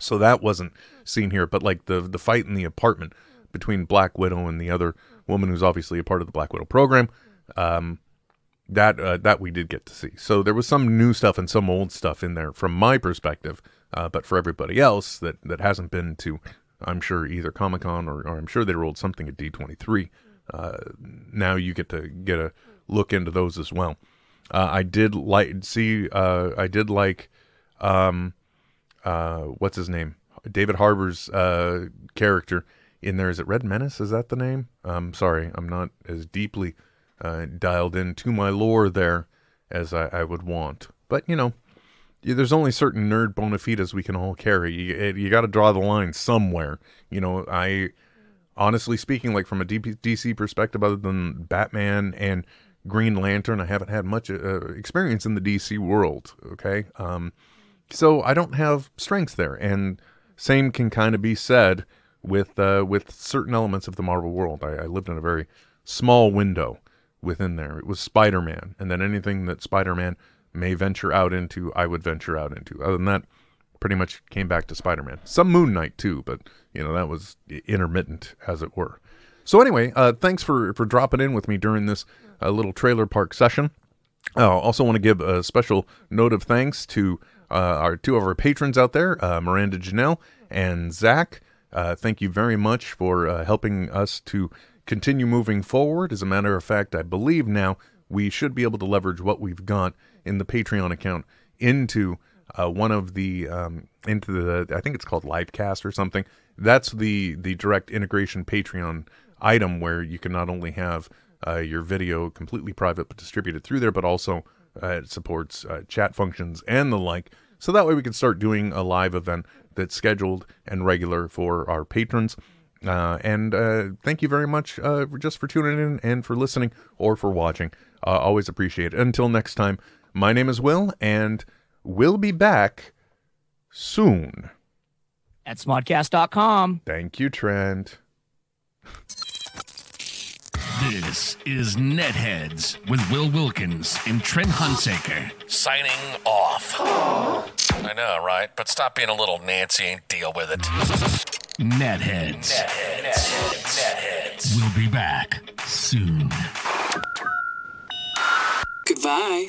So 0.00 0.18
that 0.18 0.42
wasn't 0.42 0.72
seen 1.04 1.30
here, 1.30 1.46
but 1.46 1.62
like 1.62 1.86
the 1.86 2.00
the 2.00 2.18
fight 2.18 2.46
in 2.46 2.54
the 2.54 2.64
apartment 2.64 3.12
between 3.52 3.84
Black 3.84 4.18
Widow 4.18 4.46
and 4.46 4.60
the 4.60 4.70
other 4.70 4.94
woman 5.26 5.48
who's 5.48 5.62
obviously 5.62 5.98
a 5.98 6.04
part 6.04 6.20
of 6.20 6.26
the 6.26 6.32
Black 6.32 6.52
Widow 6.52 6.66
program, 6.66 7.08
um, 7.56 7.98
that 8.68 8.98
uh, 9.00 9.16
that 9.18 9.40
we 9.40 9.50
did 9.50 9.68
get 9.68 9.86
to 9.86 9.94
see. 9.94 10.10
So 10.16 10.42
there 10.42 10.54
was 10.54 10.66
some 10.66 10.98
new 10.98 11.12
stuff 11.12 11.38
and 11.38 11.48
some 11.48 11.70
old 11.70 11.92
stuff 11.92 12.22
in 12.22 12.34
there 12.34 12.52
from 12.52 12.72
my 12.72 12.98
perspective, 12.98 13.62
uh, 13.94 14.08
but 14.08 14.26
for 14.26 14.36
everybody 14.36 14.80
else 14.80 15.18
that 15.18 15.40
that 15.42 15.60
hasn't 15.60 15.90
been 15.90 16.16
to, 16.16 16.40
I'm 16.80 17.00
sure 17.00 17.26
either 17.26 17.50
Comic 17.50 17.82
Con 17.82 18.08
or, 18.08 18.22
or, 18.22 18.36
I'm 18.38 18.46
sure 18.46 18.64
they 18.64 18.74
rolled 18.74 18.98
something 18.98 19.28
at 19.28 19.36
D23. 19.36 20.10
Uh, 20.52 20.78
now 21.32 21.56
you 21.56 21.74
get 21.74 21.88
to 21.90 22.08
get 22.08 22.38
a 22.38 22.52
look 22.88 23.12
into 23.12 23.30
those 23.30 23.58
as 23.58 23.72
well. 23.72 23.96
Uh, 24.50 24.68
I 24.70 24.82
did 24.82 25.14
like 25.14 25.64
see. 25.64 26.08
Uh, 26.10 26.50
I 26.56 26.66
did 26.66 26.90
like. 26.90 27.30
Um, 27.80 28.34
uh, 29.04 29.42
what's 29.42 29.76
his 29.76 29.88
name? 29.88 30.16
David 30.50 30.76
Harbour's 30.76 31.28
character 32.14 32.64
in 33.02 33.16
there. 33.16 33.30
Is 33.30 33.40
it 33.40 33.46
Red 33.46 33.64
Menace? 33.64 34.00
Is 34.00 34.10
that 34.10 34.28
the 34.28 34.36
name? 34.36 34.68
I'm 34.84 35.14
sorry, 35.14 35.50
I'm 35.54 35.68
not 35.68 35.90
as 36.08 36.26
deeply 36.26 36.74
uh, 37.20 37.46
dialed 37.46 37.96
into 37.96 38.32
my 38.32 38.50
lore 38.50 38.88
there 38.88 39.26
as 39.70 39.92
I, 39.92 40.06
I, 40.08 40.24
would 40.24 40.42
want. 40.42 40.88
But 41.08 41.28
you 41.28 41.36
know, 41.36 41.52
there's 42.22 42.52
only 42.52 42.70
certain 42.70 43.08
nerd 43.08 43.34
bona 43.34 43.58
fides 43.58 43.94
we 43.94 44.02
can 44.02 44.16
all 44.16 44.34
carry. 44.34 44.72
You, 44.72 45.14
you 45.16 45.30
got 45.30 45.42
to 45.42 45.48
draw 45.48 45.72
the 45.72 45.80
line 45.80 46.12
somewhere. 46.12 46.78
You 47.10 47.20
know, 47.20 47.44
I 47.50 47.90
honestly 48.56 48.96
speaking, 48.96 49.32
like 49.34 49.46
from 49.46 49.60
a 49.60 49.64
DC 49.64 50.36
perspective, 50.36 50.82
other 50.82 50.96
than 50.96 51.44
Batman 51.44 52.14
and 52.16 52.46
Green 52.86 53.16
Lantern, 53.16 53.60
I 53.60 53.66
haven't 53.66 53.90
had 53.90 54.04
much 54.04 54.30
uh, 54.30 54.68
experience 54.74 55.26
in 55.26 55.34
the 55.34 55.40
DC 55.40 55.78
world. 55.78 56.34
Okay, 56.52 56.86
um, 56.96 57.32
so 57.90 58.22
I 58.22 58.34
don't 58.34 58.54
have 58.54 58.90
strengths 58.96 59.34
there, 59.34 59.54
and 59.54 60.00
same 60.36 60.70
can 60.70 60.90
kind 60.90 61.14
of 61.14 61.22
be 61.22 61.34
said 61.34 61.84
with 62.22 62.58
uh, 62.58 62.84
with 62.86 63.10
certain 63.12 63.54
elements 63.54 63.88
of 63.88 63.96
the 63.96 64.02
Marvel 64.02 64.30
world. 64.30 64.62
I, 64.62 64.84
I 64.84 64.86
lived 64.86 65.08
in 65.08 65.18
a 65.18 65.22
very 65.22 65.46
small 65.84 66.30
window 66.30 66.78
within 67.22 67.56
there. 67.56 67.78
It 67.78 67.86
was 67.86 68.00
Spider 68.00 68.40
Man, 68.42 68.74
and 68.78 68.90
then 68.90 69.02
anything 69.02 69.46
that 69.46 69.62
Spider 69.62 69.94
Man 69.94 70.16
may 70.52 70.74
venture 70.74 71.12
out 71.12 71.32
into, 71.32 71.72
I 71.74 71.86
would 71.86 72.02
venture 72.02 72.38
out 72.38 72.56
into. 72.56 72.82
Other 72.82 72.96
than 72.96 73.04
that, 73.06 73.24
pretty 73.80 73.94
much 73.94 74.22
came 74.30 74.48
back 74.48 74.66
to 74.68 74.74
Spider 74.74 75.02
Man. 75.02 75.20
Some 75.24 75.50
Moon 75.50 75.72
Knight 75.72 75.96
too, 75.98 76.22
but 76.24 76.40
you 76.76 76.84
know 76.84 76.92
that 76.92 77.08
was 77.08 77.36
intermittent, 77.66 78.34
as 78.46 78.62
it 78.62 78.76
were. 78.76 79.00
So 79.44 79.60
anyway, 79.60 79.92
uh, 79.96 80.12
thanks 80.12 80.42
for 80.42 80.74
for 80.74 80.84
dropping 80.84 81.20
in 81.20 81.32
with 81.32 81.48
me 81.48 81.56
during 81.56 81.86
this 81.86 82.04
uh, 82.42 82.50
little 82.50 82.72
trailer 82.72 83.06
park 83.06 83.32
session. 83.32 83.70
I 84.34 84.42
uh, 84.42 84.48
also 84.48 84.84
want 84.84 84.96
to 84.96 85.00
give 85.00 85.20
a 85.20 85.42
special 85.42 85.86
note 86.10 86.32
of 86.32 86.42
thanks 86.42 86.84
to 86.86 87.20
uh, 87.50 87.54
our 87.54 87.96
two 87.96 88.16
of 88.16 88.24
our 88.24 88.34
patrons 88.34 88.76
out 88.76 88.92
there, 88.92 89.24
uh, 89.24 89.40
Miranda 89.40 89.78
Janelle 89.78 90.18
and 90.50 90.92
Zach. 90.92 91.40
Uh, 91.72 91.94
thank 91.94 92.20
you 92.20 92.28
very 92.28 92.56
much 92.56 92.92
for 92.92 93.44
helping 93.44 93.90
us 93.90 94.20
to 94.20 94.50
continue 94.84 95.26
moving 95.26 95.62
forward. 95.62 96.12
As 96.12 96.22
a 96.22 96.26
matter 96.26 96.56
of 96.56 96.64
fact, 96.64 96.94
I 96.94 97.02
believe 97.02 97.46
now 97.46 97.76
we 98.08 98.30
should 98.30 98.54
be 98.54 98.64
able 98.64 98.78
to 98.78 98.84
leverage 98.84 99.20
what 99.20 99.40
we've 99.40 99.64
got 99.64 99.94
in 100.24 100.38
the 100.38 100.44
Patreon 100.44 100.92
account 100.92 101.24
into 101.58 102.18
one 102.56 102.90
of 102.90 103.14
the 103.14 103.48
um, 103.48 103.88
into 104.08 104.32
the 104.32 104.74
I 104.74 104.80
think 104.80 104.96
it's 104.96 105.04
called 105.04 105.24
Livecast 105.24 105.84
or 105.84 105.92
something. 105.92 106.24
That's 106.58 106.90
the 106.92 107.34
the 107.34 107.54
direct 107.54 107.90
integration 107.90 108.44
Patreon 108.44 109.06
item 109.40 109.80
where 109.80 110.02
you 110.02 110.18
can 110.18 110.32
not 110.32 110.48
only 110.48 110.72
have 110.72 111.08
uh, 111.46 111.56
your 111.56 111.82
video 111.82 112.30
completely 112.30 112.72
private 112.72 113.08
but 113.08 113.16
distributed 113.16 113.64
through 113.64 113.80
there, 113.80 113.92
but 113.92 114.04
also 114.04 114.44
uh, 114.82 114.88
it 114.88 115.10
supports 115.10 115.64
uh, 115.64 115.82
chat 115.88 116.14
functions 116.14 116.62
and 116.66 116.92
the 116.92 116.98
like. 116.98 117.30
So 117.58 117.72
that 117.72 117.86
way 117.86 117.94
we 117.94 118.02
can 118.02 118.12
start 118.12 118.38
doing 118.38 118.72
a 118.72 118.82
live 118.82 119.14
event 119.14 119.46
that's 119.74 119.94
scheduled 119.94 120.46
and 120.66 120.84
regular 120.84 121.28
for 121.28 121.68
our 121.70 121.84
patrons. 121.84 122.36
Uh, 122.86 123.18
and 123.22 123.54
uh, 123.54 123.84
thank 124.02 124.22
you 124.22 124.28
very 124.28 124.46
much 124.46 124.78
uh, 124.78 125.06
just 125.18 125.38
for 125.38 125.46
tuning 125.46 125.78
in 125.78 126.00
and 126.02 126.24
for 126.24 126.36
listening 126.36 126.72
or 126.98 127.16
for 127.16 127.30
watching. 127.30 127.72
Always 128.02 128.48
appreciate 128.48 128.94
it. 128.94 129.00
Until 129.00 129.28
next 129.28 129.54
time, 129.54 129.78
my 130.12 130.32
name 130.32 130.48
is 130.48 130.60
Will, 130.60 130.92
and 131.00 131.44
we'll 131.82 132.18
be 132.18 132.30
back 132.30 132.92
soon. 133.70 134.50
At 135.46 135.58
smodcast.com. 135.58 136.80
Thank 136.84 137.20
you, 137.20 137.30
Trent. 137.30 137.98
This 140.90 141.36
is 141.46 141.76
Netheads 141.76 142.76
with 142.90 143.00
Will 143.10 143.30
Wilkins 143.30 143.98
and 144.06 144.22
Trent 144.22 144.50
Hunsaker. 144.50 145.30
Signing 145.50 145.90
off. 146.24 146.74
I 146.80 147.92
know, 147.96 148.22
right? 148.22 148.50
But 148.56 148.68
stop 148.68 148.94
being 148.94 149.08
a 149.08 149.14
little 149.14 149.38
Nancy 149.38 149.84
and 149.86 150.00
deal 150.08 150.32
with 150.34 150.50
it. 150.50 150.60
Netheads. 151.58 152.52
Netheads. 152.52 153.52
Netheads. 153.54 154.56
We'll 154.56 154.74
be 154.74 154.90
back 154.90 155.40
soon. 155.64 156.28
Goodbye. 158.86 159.48